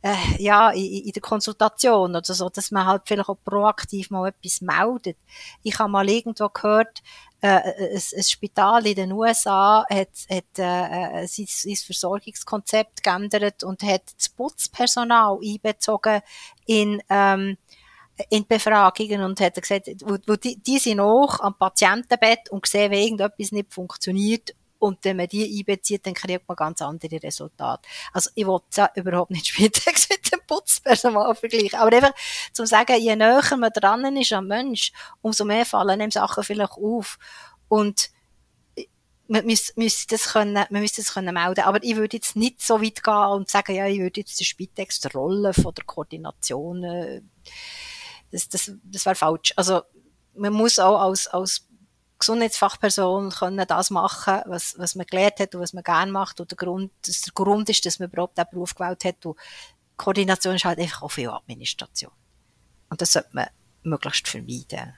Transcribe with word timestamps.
äh, 0.02 0.14
ja, 0.38 0.70
in, 0.70 1.04
in 1.06 1.12
der 1.12 1.22
Konsultation 1.22 2.14
oder 2.14 2.34
so, 2.34 2.48
dass 2.48 2.70
man 2.70 2.86
halt 2.86 3.02
vielleicht 3.06 3.28
auch 3.28 3.38
proaktiv 3.44 4.10
mal 4.10 4.28
etwas 4.28 4.60
meldet. 4.60 5.16
Ich 5.62 5.78
habe 5.78 5.90
mal 5.90 6.08
irgendwo 6.08 6.48
gehört, 6.48 7.02
äh, 7.40 7.48
ein, 7.48 8.02
ein 8.16 8.22
Spital 8.22 8.86
in 8.86 8.94
den 8.96 9.12
USA 9.12 9.84
hat, 9.88 10.10
hat 10.28 10.58
äh, 10.58 11.26
sein, 11.26 11.46
sein 11.48 11.76
Versorgungskonzept 11.76 13.02
geändert 13.02 13.64
und 13.64 13.82
hat 13.82 14.02
das 14.16 14.28
Putzpersonal 14.28 15.38
einbezogen 15.42 16.20
in 16.66 17.02
ähm, 17.08 17.56
in 18.28 18.46
Befragungen 18.46 19.22
und 19.22 19.40
hat 19.40 19.54
gesagt, 19.54 19.88
wo, 20.04 20.18
wo 20.26 20.36
die, 20.36 20.56
die 20.56 20.78
sind 20.78 21.00
auch 21.00 21.40
am 21.40 21.56
Patientenbett 21.56 22.50
und 22.50 22.66
sehen, 22.66 22.90
wenn 22.90 23.02
irgendetwas 23.02 23.52
nicht 23.52 23.72
funktioniert 23.72 24.54
und 24.82 25.04
wenn 25.04 25.16
man 25.16 25.28
die 25.28 25.60
einbezieht, 25.60 26.04
dann 26.04 26.14
kriegt 26.14 26.48
man 26.48 26.56
ganz 26.56 26.82
andere 26.82 27.22
Resultate. 27.22 27.88
Also 28.12 28.30
ich 28.34 28.44
will 28.44 28.58
ja 28.74 28.90
überhaupt 28.96 29.30
nicht 29.30 29.46
Spitex 29.48 30.08
mit 30.08 30.32
dem 30.32 30.40
Putzpersonal 30.44 31.36
vergleichen. 31.36 31.78
Aber 31.78 31.94
einfach 31.94 32.12
zum 32.52 32.66
sagen, 32.66 33.00
je 33.00 33.14
näher 33.14 33.56
man 33.56 33.70
dran 33.72 34.16
ist 34.16 34.32
am 34.32 34.48
Mensch, 34.48 34.90
umso 35.20 35.44
mehr 35.44 35.64
fallen 35.64 35.90
einem 35.90 36.10
Sachen 36.10 36.42
vielleicht 36.42 36.72
auf. 36.72 37.16
Und 37.68 38.10
man 39.28 39.46
müsste 39.46 40.08
das 40.08 40.32
können, 40.32 40.54
man 40.54 40.82
müsste 40.82 41.00
das 41.00 41.14
können 41.14 41.32
melden. 41.32 41.62
Aber 41.62 41.80
ich 41.80 41.94
würde 41.94 42.16
jetzt 42.16 42.34
nicht 42.34 42.60
so 42.60 42.82
weit 42.82 43.04
gehen 43.04 43.14
und 43.14 43.48
sagen, 43.48 43.76
ja, 43.76 43.86
ich 43.86 44.00
würde 44.00 44.18
jetzt 44.18 44.40
die 44.40 44.44
Spitex 44.44 44.98
die 44.98 45.16
Rolle 45.16 45.54
von 45.54 45.72
der 45.74 45.84
Koordination, 45.84 46.82
äh, 46.82 47.22
das, 48.32 48.48
das, 48.48 48.72
das 48.82 49.06
wäre 49.06 49.14
falsch. 49.14 49.52
Also, 49.54 49.82
man 50.34 50.52
muss 50.52 50.80
auch 50.80 50.98
als, 50.98 51.28
als 51.28 51.68
Gesundheitsfachperson 52.22 53.30
können 53.30 53.66
das 53.66 53.90
machen, 53.90 54.40
was, 54.46 54.78
was 54.78 54.94
man 54.94 55.06
gelernt 55.06 55.40
hat 55.40 55.54
und 55.54 55.60
was 55.60 55.72
man 55.72 55.82
gerne 55.82 56.12
macht 56.12 56.40
und 56.40 56.50
der 56.50 56.56
Grund, 56.56 56.92
dass 57.04 57.22
der 57.22 57.32
Grund 57.34 57.68
ist, 57.68 57.84
dass 57.84 57.98
man 57.98 58.08
überhaupt 58.08 58.38
diesen 58.38 58.50
Beruf 58.50 58.74
gewählt 58.74 59.04
hat 59.04 59.26
und 59.26 59.36
Koordination 59.96 60.54
ist 60.54 60.64
halt 60.64 60.78
einfach 60.78 61.02
auch 61.02 61.10
viel 61.10 61.28
Administration. 61.28 62.12
Und 62.88 63.00
das 63.00 63.12
sollte 63.12 63.30
man 63.32 63.46
möglichst 63.82 64.28
vermeiden. 64.28 64.94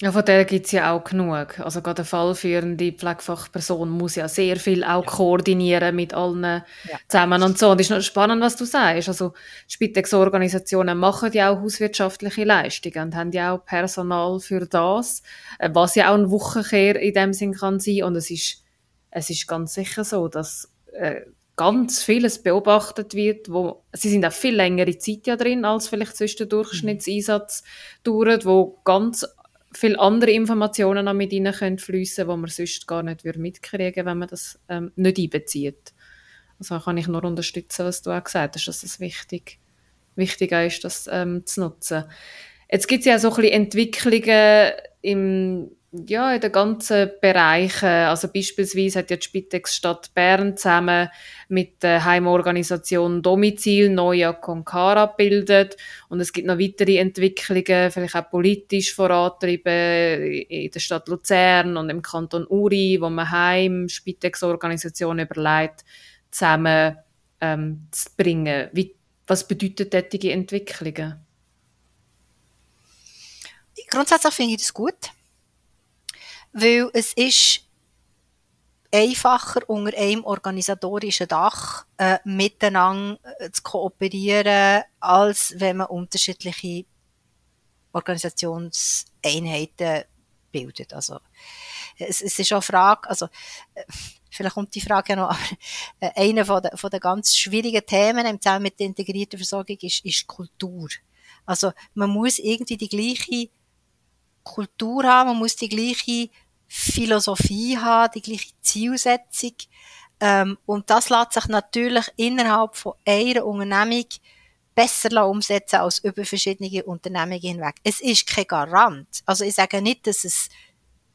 Ja, 0.00 0.12
von 0.12 0.24
der 0.24 0.44
gibt 0.44 0.66
es 0.66 0.72
ja 0.72 0.92
auch 0.92 1.02
genug. 1.02 1.58
Also 1.58 1.82
gerade 1.82 2.02
eine 2.02 2.06
fallführende 2.06 2.92
Pflegefachperson 2.92 3.90
muss 3.90 4.14
ja 4.14 4.28
sehr 4.28 4.56
viel 4.56 4.84
auch 4.84 5.04
ja. 5.04 5.10
koordinieren 5.10 5.96
mit 5.96 6.14
allen 6.14 6.44
ja. 6.44 6.62
zusammen 7.08 7.42
und 7.42 7.58
so. 7.58 7.70
Und 7.70 7.80
es 7.80 7.88
ist 7.88 7.96
noch 7.96 8.00
spannend, 8.00 8.40
was 8.40 8.54
du 8.54 8.64
sagst. 8.64 9.08
Also 9.08 9.32
Spitex-Organisationen 9.66 10.96
machen 10.96 11.32
ja 11.32 11.50
auch 11.50 11.62
hauswirtschaftliche 11.62 12.44
Leistungen 12.44 13.08
und 13.08 13.16
haben 13.16 13.32
ja 13.32 13.54
auch 13.54 13.64
Personal 13.64 14.38
für 14.38 14.66
das, 14.66 15.24
äh, 15.58 15.68
was 15.72 15.96
ja 15.96 16.10
auch 16.10 16.14
ein 16.14 16.30
Wochenkehr 16.30 16.94
in 17.00 17.14
dem 17.14 17.32
Sinn 17.32 17.54
kann 17.54 17.80
sein. 17.80 18.04
Und 18.04 18.14
es 18.14 18.30
ist, 18.30 18.62
es 19.10 19.30
ist 19.30 19.48
ganz 19.48 19.74
sicher 19.74 20.04
so, 20.04 20.28
dass 20.28 20.70
äh, 20.92 21.22
ganz 21.56 22.04
vieles 22.04 22.40
beobachtet 22.40 23.14
wird, 23.14 23.50
wo 23.50 23.82
sie 23.92 24.10
sind 24.10 24.24
auch 24.24 24.32
viel 24.32 24.54
längere 24.54 24.96
Zeit 24.96 25.26
ja 25.26 25.34
drin 25.34 25.64
als 25.64 25.88
vielleicht 25.88 26.16
sonst 26.16 26.38
der 26.38 26.46
Durchschnittseinsatz 26.46 27.64
dauert, 28.04 28.46
wo 28.46 28.78
ganz 28.84 29.26
viele 29.72 29.98
andere 29.98 30.30
Informationen 30.30 31.04
noch 31.04 31.14
mit 31.14 31.32
rein 31.32 31.52
können 31.52 31.78
die 31.78 31.80
man 32.40 32.48
sonst 32.48 32.86
gar 32.86 33.02
nicht 33.02 33.24
mitkriegen 33.24 34.06
wenn 34.06 34.18
man 34.18 34.28
das 34.28 34.58
ähm, 34.68 34.92
nicht 34.96 35.18
einbezieht. 35.18 35.92
Also 36.58 36.78
kann 36.80 36.96
ich 36.96 37.06
nur 37.06 37.22
unterstützen, 37.24 37.84
was 37.86 38.02
du 38.02 38.10
auch 38.10 38.24
gesagt 38.24 38.56
hast, 38.56 38.66
dass 38.66 38.82
es 38.82 38.98
wichtig, 38.98 39.58
wichtiger 40.16 40.66
ist, 40.66 40.82
das 40.84 41.08
ähm, 41.10 41.46
zu 41.46 41.60
nutzen. 41.60 42.04
Jetzt 42.70 42.88
gibt 42.88 43.00
es 43.00 43.06
ja 43.06 43.18
so 43.18 43.30
ein 43.30 43.36
bisschen 43.36 43.52
Entwicklungen 43.52 44.72
im 45.00 45.70
ja, 45.90 46.34
in 46.34 46.40
den 46.40 46.52
ganzen 46.52 47.10
Bereichen. 47.20 47.88
Also 47.88 48.28
beispielsweise 48.28 48.98
hat 48.98 49.10
ja 49.10 49.16
die 49.16 49.22
Spitex 49.22 49.74
Stadt 49.74 50.12
Bern 50.12 50.56
zusammen 50.56 51.08
mit 51.48 51.82
der 51.82 52.04
Heimorganisation 52.04 53.22
Domizil 53.22 53.88
Neue 53.88 54.34
Concara 54.34 55.06
gebildet. 55.06 55.78
Und 56.10 56.20
es 56.20 56.32
gibt 56.32 56.46
noch 56.46 56.58
weitere 56.58 56.98
Entwicklungen, 56.98 57.90
vielleicht 57.90 58.16
auch 58.16 58.30
politisch 58.30 58.94
vorantrieben 58.94 60.44
in 60.48 60.70
der 60.70 60.80
Stadt 60.80 61.08
Luzern 61.08 61.78
und 61.78 61.88
im 61.88 62.02
Kanton 62.02 62.46
Uri, 62.46 62.98
wo 63.00 63.08
man 63.08 63.30
Heim 63.30 63.88
Spitex-Organisationen 63.88 65.26
überlegt, 65.26 65.86
zusammen 66.30 66.98
ähm, 67.40 67.86
zu 67.92 68.10
bringen. 68.14 68.68
Wie, 68.72 68.94
was 69.26 69.48
bedeutet 69.48 69.92
solche 69.92 70.32
Entwicklungen? 70.32 71.24
Grundsätzlich 73.90 74.34
finde 74.34 74.52
ich 74.52 74.60
das 74.60 74.74
gut 74.74 75.12
weil 76.60 76.90
es 76.92 77.14
ist 77.14 77.68
einfacher 78.92 79.60
unter 79.68 79.96
einem 79.96 80.24
organisatorischen 80.24 81.28
Dach 81.28 81.86
äh, 81.98 82.18
miteinander 82.24 83.20
äh, 83.38 83.50
zu 83.50 83.62
kooperieren, 83.62 84.82
als 85.00 85.54
wenn 85.58 85.76
man 85.78 85.86
unterschiedliche 85.88 86.84
Organisationseinheiten 87.92 90.04
bildet. 90.50 90.94
Also 90.94 91.18
es, 91.98 92.22
es 92.22 92.38
ist 92.38 92.52
auch 92.52 92.56
eine 92.56 92.62
Frage, 92.62 93.10
also 93.10 93.26
äh, 93.74 93.84
vielleicht 94.30 94.54
kommt 94.54 94.74
die 94.74 94.80
Frage 94.80 95.12
ja 95.12 95.16
noch, 95.16 95.30
aber 95.30 95.38
äh, 96.00 96.30
einer 96.30 96.46
von 96.46 96.62
der, 96.62 96.76
von 96.76 96.90
der 96.90 97.00
ganz 97.00 97.36
schwierigen 97.36 97.84
Themen 97.84 98.26
im 98.26 98.40
Zusammenhang 98.40 98.62
mit 98.62 98.80
der 98.80 98.86
integrierten 98.86 99.38
Versorgung 99.38 99.76
ist, 99.80 100.04
ist 100.04 100.26
Kultur. 100.26 100.88
Also 101.44 101.72
man 101.94 102.10
muss 102.10 102.38
irgendwie 102.38 102.76
die 102.76 102.88
gleiche 102.88 103.50
Kultur 104.42 105.04
haben, 105.04 105.28
man 105.28 105.38
muss 105.38 105.56
die 105.56 105.68
gleiche 105.68 106.30
Philosophie 106.68 107.78
haben, 107.78 108.12
die 108.14 108.22
gleiche 108.22 108.52
Zielsetzung. 108.60 109.54
Ähm, 110.20 110.58
und 110.66 110.90
das 110.90 111.08
lässt 111.08 111.32
sich 111.32 111.46
natürlich 111.46 112.06
innerhalb 112.16 112.76
von 112.76 112.92
einer 113.06 113.44
Unternehmung 113.44 114.06
besser 114.74 115.26
umsetzen 115.26 115.76
als 115.76 115.98
über 116.00 116.24
verschiedene 116.24 116.84
Unternehmungen 116.84 117.40
hinweg. 117.40 117.76
Es 117.82 118.00
ist 118.00 118.26
kein 118.26 118.46
Garant. 118.46 119.08
Also 119.26 119.44
ich 119.44 119.54
sage 119.54 119.82
nicht, 119.82 120.06
dass 120.06 120.24
es 120.24 120.50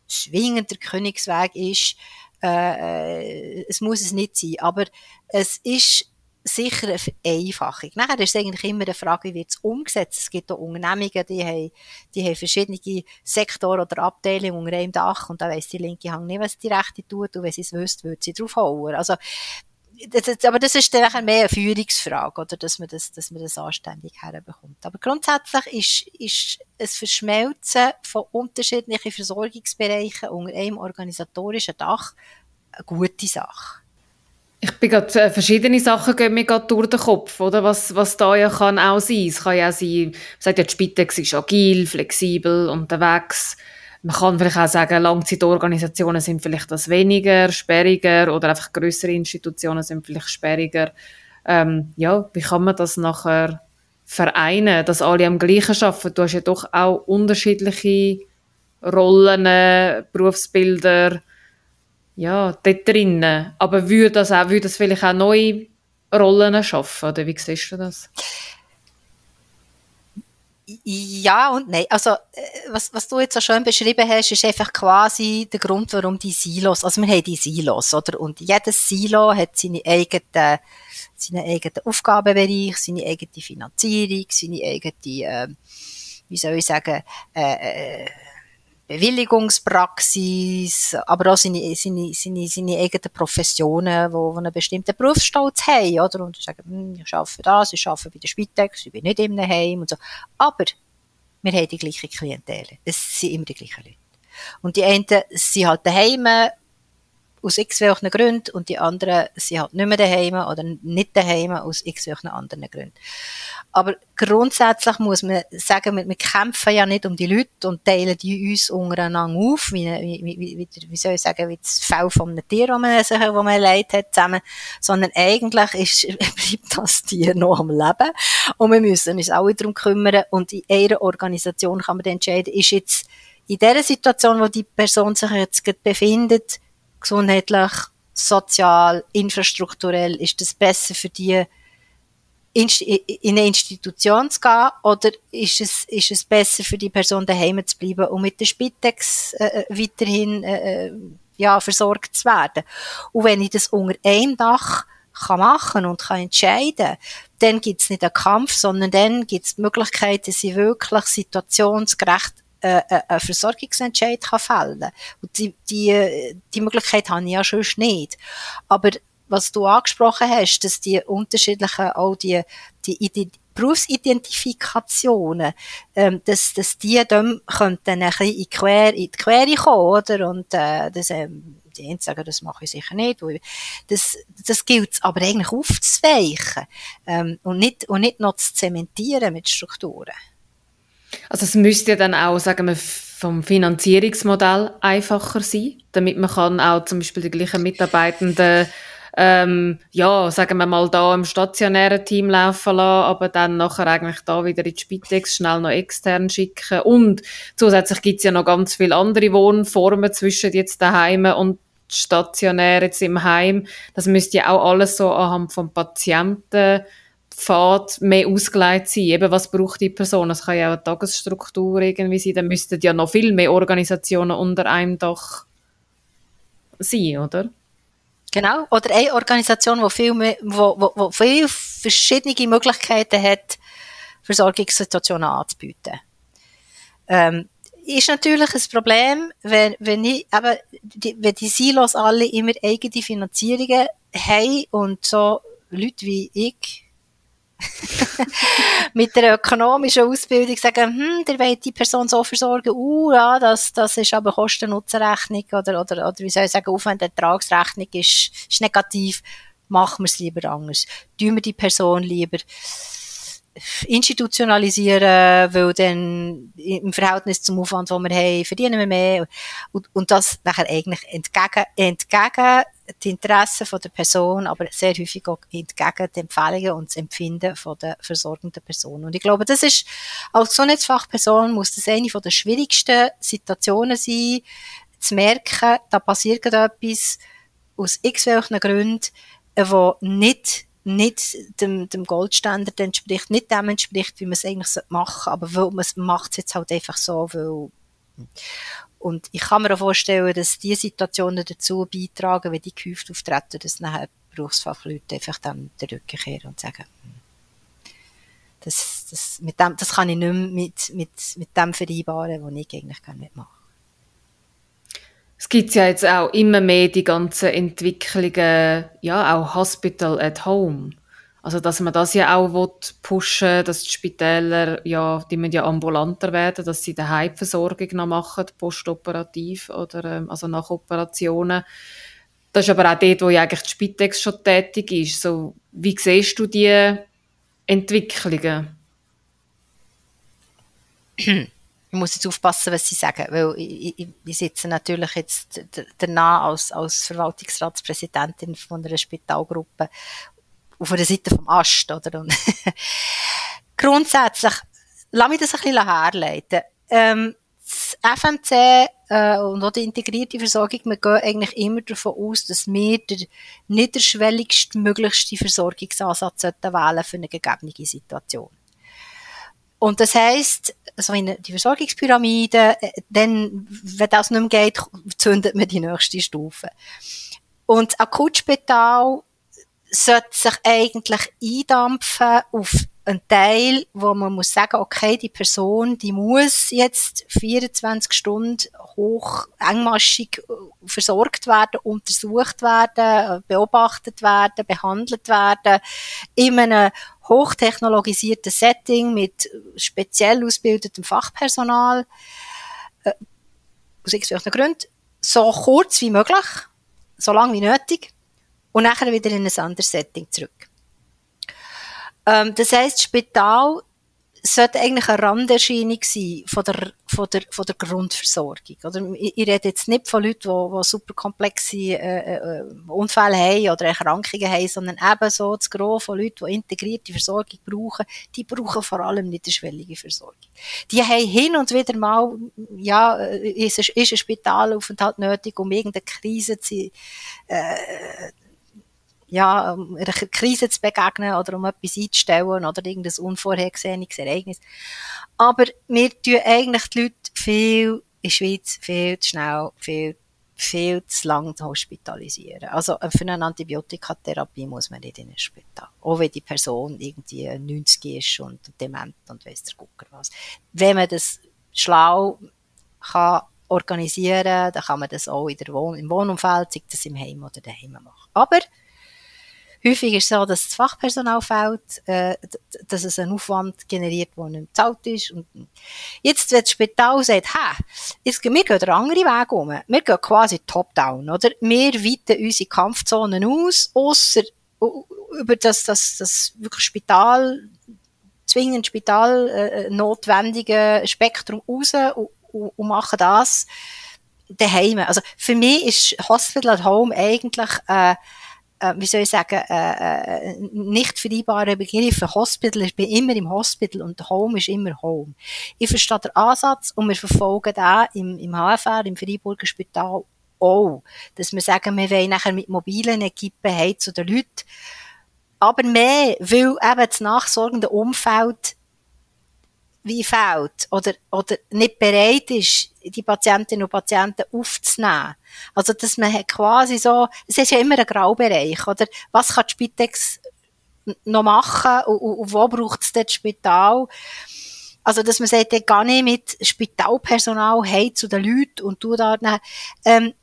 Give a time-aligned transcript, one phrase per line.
[0.08, 1.96] zwingend der Königsweg ist.
[2.42, 4.56] Äh, äh es muss es nicht sein.
[4.60, 4.86] Aber
[5.30, 6.13] es ist
[6.44, 7.92] sicher eine Vereinfachung.
[7.96, 10.20] Nachher ist es eigentlich immer eine Frage, wie wird es umgesetzt.
[10.20, 11.72] Es gibt auch Unternehmungen, die haben,
[12.14, 16.28] die haben verschiedene Sektoren oder Abteilungen unter einem Dach und da weiss die linke Hand
[16.28, 18.96] nicht, was die rechte tut und wenn sie es wüsste, würde sie drauf hauen.
[18.96, 19.16] Also,
[20.10, 23.58] das, aber das ist dann mehr eine Führungsfrage, oder, dass man das, dass man das
[23.58, 24.84] anständig herbekommt.
[24.86, 32.16] Aber grundsätzlich ist, ist ein Verschmelzen von unterschiedlichen Versorgungsbereichen unter einem organisatorischen Dach
[32.72, 33.83] eine gute Sache.
[34.64, 37.66] Ich bin gerade, äh, verschiedene Sachen gehen mir gerade durch den Kopf, oder?
[37.66, 39.28] Was, was da ja kann auch sein.
[39.28, 43.58] Es kann ja auch sein, man sagt ja, die Spitex ist agil, flexibel, unterwegs.
[44.04, 49.84] Man kann vielleicht auch sagen, Langzeitorganisationen sind vielleicht das weniger, sperriger, oder einfach größere Institutionen
[49.84, 50.94] sind vielleicht sperriger.
[51.46, 53.64] Ähm, ja, wie kann man das nachher
[54.06, 56.14] vereinen, dass alle am gleichen arbeiten?
[56.14, 58.20] Du hast ja doch auch unterschiedliche
[58.82, 59.44] Rollen,
[60.14, 61.22] Berufsbilder,
[62.16, 63.54] ja, dort drinnen.
[63.60, 65.68] Aber würde das auch, würde das vielleicht auch neue
[66.14, 68.10] Rollen schaffen, oder wie siehst du das?
[70.86, 71.86] Ja und nein.
[71.90, 75.92] Also, äh, was, was du jetzt so schön beschrieben hast, ist einfach quasi der Grund,
[75.92, 78.20] warum die Silos, also wir haben die Silos, oder?
[78.20, 80.60] Und jedes Silo hat seine eigenen,
[81.16, 85.48] seinen eigenen Aufgabenbereich, seine eigene Finanzierung, seine eigene, äh,
[86.30, 87.04] wie soll ich sagen,
[87.36, 88.10] äh, äh
[88.94, 96.24] Bewilligungspraxis, aber auch seine, seine, seine, seine eigenen Professionen, die, einen bestimmten Berufsstolz haben, oder?
[96.24, 99.40] Und sagen, hm, ich arbeite das, ich arbeite bei der Spitex, ich bin nicht einem
[99.40, 99.96] Heim und so.
[100.38, 100.66] Aber
[101.42, 102.78] wir haben die gleiche Klientel.
[102.86, 103.98] Es sind immer die gleichen Leute.
[104.62, 106.28] Und die einen sind halt daheim
[107.44, 111.52] aus x welchen Gründen und die anderen sind halt nicht mehr daheim oder nicht daheim
[111.52, 112.94] aus x welchen anderen Gründen.
[113.72, 118.18] Aber grundsätzlich muss man sagen, wir, wir, kämpfen ja nicht um die Leute und teilen
[118.18, 122.30] die uns untereinander auf, wie, wie, wie, wie soll ich sagen, wie das Fell von
[122.30, 124.42] einem Tier, das man, sich, wo man leid hat, zusammen,
[124.80, 128.12] sondern eigentlich ist, bleibt das Tier noch am Leben
[128.58, 132.72] und wir müssen uns alle darum kümmern und in einer Organisation kann man entscheiden, ist
[132.72, 133.08] jetzt
[133.48, 136.60] in der Situation, wo die Person sich jetzt befindet,
[137.04, 137.72] gesundheitlich,
[138.14, 141.46] sozial, infrastrukturell, ist das besser für die,
[142.54, 142.70] in
[143.26, 147.78] eine Institution zu gehen oder ist es, ist es besser für die Person daheim zu
[147.78, 150.94] bleiben und mit der Spitex äh, äh weiterhin äh, äh,
[151.38, 152.64] ja, versorgt zu werden?
[153.12, 156.98] Und wenn ich das unter einem Dach kann machen und kann entscheiden,
[157.40, 161.06] dann gibt es nicht einen Kampf, sondern dann gibt es die Möglichkeit, dass ich wirklich
[161.06, 164.92] situationsgerecht einen Versorgungsentscheid kann fällen kann.
[165.22, 168.18] Und die, die, die Möglichkeit habe ich ja sonst nicht.
[168.68, 168.92] Aber
[169.28, 172.42] was du angesprochen hast, dass die unterschiedlichen, auch die,
[172.86, 175.54] die Berufsidentifikationen,
[175.96, 179.80] ähm, dass, dass die dann könnten ein bisschen in die Quere, in die Quere kommen,
[179.80, 180.30] oder?
[180.30, 183.22] Und, äh, das, ähm, die einen sagen, das mache ich sicher nicht.
[183.88, 186.68] Das, das gilt aber eigentlich aufzuweichen,
[187.08, 190.14] ähm, und nicht, und nicht noch zu zementieren mit Strukturen.
[191.30, 196.60] Also es müsste ja dann auch, sagen wir, vom Finanzierungsmodell einfacher sein, damit man kann
[196.60, 198.68] auch zum Beispiel die gleichen Mitarbeitenden
[199.16, 204.22] ähm, ja, sagen wir mal, da im stationären Team laufen lassen, aber dann nachher eigentlich
[204.26, 206.82] da wieder in die Spitex schnell noch extern schicken.
[206.82, 207.22] Und
[207.56, 213.24] zusätzlich gibt's ja noch ganz viele andere Wohnformen zwischen jetzt daheim und stationär jetzt im
[213.24, 213.68] Heim.
[213.94, 216.82] Das müsste ja auch alles so anhand vom Patienten
[217.36, 219.04] Pfad mehr ausgelegt sein.
[219.04, 220.30] Eben, was braucht die Person?
[220.30, 222.34] Es kann ja auch eine Tagesstruktur irgendwie sein.
[222.36, 225.46] Dann müssten ja noch viel mehr Organisationen unter einem Dach
[226.80, 227.50] sein, oder?
[228.32, 228.66] Genau.
[228.72, 233.60] Oder eine Organisation, die viel, wo, wo, wo viel verschiedene Möglichkeiten hat,
[234.24, 236.00] Versorgungssituationen anzubieten.
[237.08, 237.50] Ähm,
[237.86, 243.04] ist natürlich ein Problem, wenn, wenn, ich, eben, die, wenn die Silos alle immer eigene
[243.04, 246.83] Finanzierungen haben und so Leute wie ich
[248.94, 253.72] mit der ökonomischen Ausbildung sagen, hm, der will die Person so versorgen, uh, ja, das,
[253.74, 259.22] das ist aber Kosten-Nutzen-Rechnung oder, oder, oder wie soll ich sagen, Aufwand-Ertragsrechnung ist, ist negativ,
[259.68, 260.86] machen wir es lieber anders.
[261.18, 262.38] Tun wir die Person lieber
[263.88, 269.28] institutionalisieren, weil dann im Verhältnis zum Aufwand, den wir haben, verdienen wir mehr.
[269.72, 272.64] Und, und das nachher eigentlich entgegen, entgegen
[273.02, 277.78] die Interessen der Person, aber sehr häufig auch entgegen die Empfehlungen und das Empfinden von
[277.80, 279.06] der versorgenden Person.
[279.06, 279.86] Und ich glaube, das ist,
[280.32, 284.42] als Gesundheitsfachperson muss das eine von der schwierigsten Situationen sein,
[285.00, 287.20] zu merken, da passiert etwas
[287.76, 289.08] aus x welchen Gründen,
[289.56, 295.24] wo nicht nicht dem, dem Goldstandard entspricht, nicht dem entspricht, wie man es eigentlich machen
[295.24, 297.72] sollte, aber man macht es jetzt halt einfach so, weil
[299.00, 303.60] und ich kann mir auch vorstellen, dass diese Situationen dazu beitragen, wenn die gehäuft auftreten,
[303.62, 307.12] dass nachher Berufsfachleute einfach dann den Rücken kehren und sagen, hm,
[308.62, 312.54] das, das, mit dem, das kann ich nicht mehr mit, mit, mit dem vereinbaren, was
[312.54, 313.64] ich eigentlich gerne machen
[315.44, 320.92] es gibt ja jetzt auch immer mehr die ganzen Entwicklungen, ja, auch Hospital at Home.
[321.44, 325.66] Also, dass man das ja auch pushen will, dass die Spitäler, ja, die müssen ja
[325.66, 331.66] ambulanter werden, dass sie die Heimversorgung noch machen, postoperativ oder, ähm, also nach Operationen.
[332.54, 335.22] Das ist aber auch dort, wo ja eigentlich die Spitex schon tätig ist.
[335.22, 336.96] So, wie siehst du die
[337.68, 338.70] Entwicklungen?
[341.94, 345.62] ich muss jetzt aufpassen, was sie sagen, weil ich, ich, ich sitze natürlich jetzt
[345.98, 349.90] danach als, als Verwaltungsratspräsidentin von einer Spitalgruppe
[350.80, 352.22] auf der Seite vom Ast, oder?
[352.22, 352.34] Und
[353.78, 354.54] grundsätzlich,
[355.12, 356.62] lass mich das ein bisschen herleiten.
[356.90, 362.46] Ähm, das FMC äh, und auch die integrierte Versorgung, wir gehen eigentlich immer davon aus,
[362.46, 363.26] dass wir den
[363.68, 368.50] niederschwelligst möglichsten Versorgungsansatz wählen für eine gegebene Situation.
[369.80, 374.80] Und das heisst, also in die Versorgungspyramide, äh, dann, wenn das nicht mehr geht,
[375.18, 376.70] zündet man die nächste Stufe.
[377.66, 379.24] Und das Akutspital
[379.94, 382.74] sollte sich eigentlich eindampfen auf
[383.06, 388.58] einen Teil, wo man muss sagen, okay, die Person, die muss jetzt 24 Stunden
[388.96, 390.54] hoch engmaschig äh,
[390.86, 395.82] versorgt werden, untersucht werden, beobachtet werden, behandelt werden,
[396.36, 396.92] in einem
[397.28, 402.06] hochtechnologisierten Setting mit speziell ausgebildetem Fachpersonal,
[403.04, 403.12] äh,
[404.06, 404.88] aus irgendwelchen Gründen,
[405.20, 406.46] so kurz wie möglich,
[407.18, 408.13] so lang wie nötig,
[408.74, 410.70] und nachher wieder in ein anderes Setting zurück.
[412.26, 413.82] Ähm, das das Spital
[414.46, 418.76] sollte eigentlich eine Randerscheinung sein von der, von der, von der Grundversorgung.
[418.84, 423.38] Oder ich, ich rede jetzt nicht von Leuten, die, die super komplexe äh, äh, Unfälle
[423.38, 428.06] haben oder Erkrankungen haben, sondern eben so das Gros von Leuten, die integrierte Versorgung brauchen,
[428.36, 430.36] die brauchen vor allem nicht eine schwellige Versorgung.
[430.92, 432.36] Die haben hin und wieder mal,
[432.76, 436.92] ja, ist ein, ist ein Spitalaufenthalt nötig, um irgendeine Krise zu,
[437.48, 437.76] äh,
[439.34, 444.62] ja, um einer Krise zu begegnen oder um etwas einzustellen oder irgendein unvorhergesehenes Ereignis.
[445.38, 450.16] Aber wir tun eigentlich die Leute viel in der Schweiz viel zu schnell, viel,
[450.54, 452.70] viel zu lang hospitalisieren.
[452.70, 455.90] Also für eine Antibiotikatherapie muss man nicht in ein Spital.
[456.02, 460.30] Auch wenn die Person irgendwie 90 ist und dement und weiss der Gucker was.
[460.74, 461.40] Wenn man das
[461.74, 462.38] schlau
[463.00, 467.18] kann organisieren, dann kann man das auch in der Wohn im Wohnumfeld, sei das im
[467.18, 468.30] Heim oder daheim machen.
[468.36, 468.60] Aber
[469.86, 472.36] häufig ist es so, dass das Fachpersonal fehlt, äh,
[472.88, 475.32] dass es einen Aufwand generiert, der nicht bezahlt ist.
[475.32, 475.46] Und
[476.22, 477.84] jetzt, wenn das Spital sagt, hä,
[478.24, 479.70] wir gehen den anderen Weg um.
[479.88, 481.50] Wir gehen quasi top-down, oder?
[481.60, 484.44] Wir weiten unsere Kampfzonen aus, ausser
[485.40, 487.70] über das, das, das wirklich Spital,
[488.46, 493.66] zwingend Spital äh, notwendige Spektrum raus und, und, und machen das
[494.50, 495.00] daheim.
[495.00, 498.16] Also für mich ist Hospital at Home eigentlich äh,
[498.84, 502.28] äh, wie soll ich sagen, äh, äh, nicht vereinbare Begriffe.
[502.36, 505.34] Hospital, ich bin immer im Hospital und Home ist immer Home.
[505.78, 510.24] Ich verstehe den Ansatz und wir verfolgen da im, im HFR, im Freiburger Spital
[510.60, 511.04] auch,
[511.36, 514.64] dass wir sagen, wir wollen nachher mit mobilen Equipen zu den Leuten,
[515.60, 518.76] aber mehr, weil eben das nachsorgende Umfeld
[520.04, 525.36] wie fehlt oder, oder nicht bereit ist, die Patientinnen und Patienten aufzunehmen.
[525.74, 529.06] Also, dass man quasi so, es ist ja immer ein Graubereich, oder?
[529.32, 530.40] Was kann die Spitex
[531.26, 534.08] noch machen und, und, und wo braucht es das Spital?
[535.04, 539.16] Also, dass man sagt, ich gehe nicht mit Spitalpersonal hey zu den Leuten und tu
[539.16, 539.38] da,
[540.06, 540.34] ähm,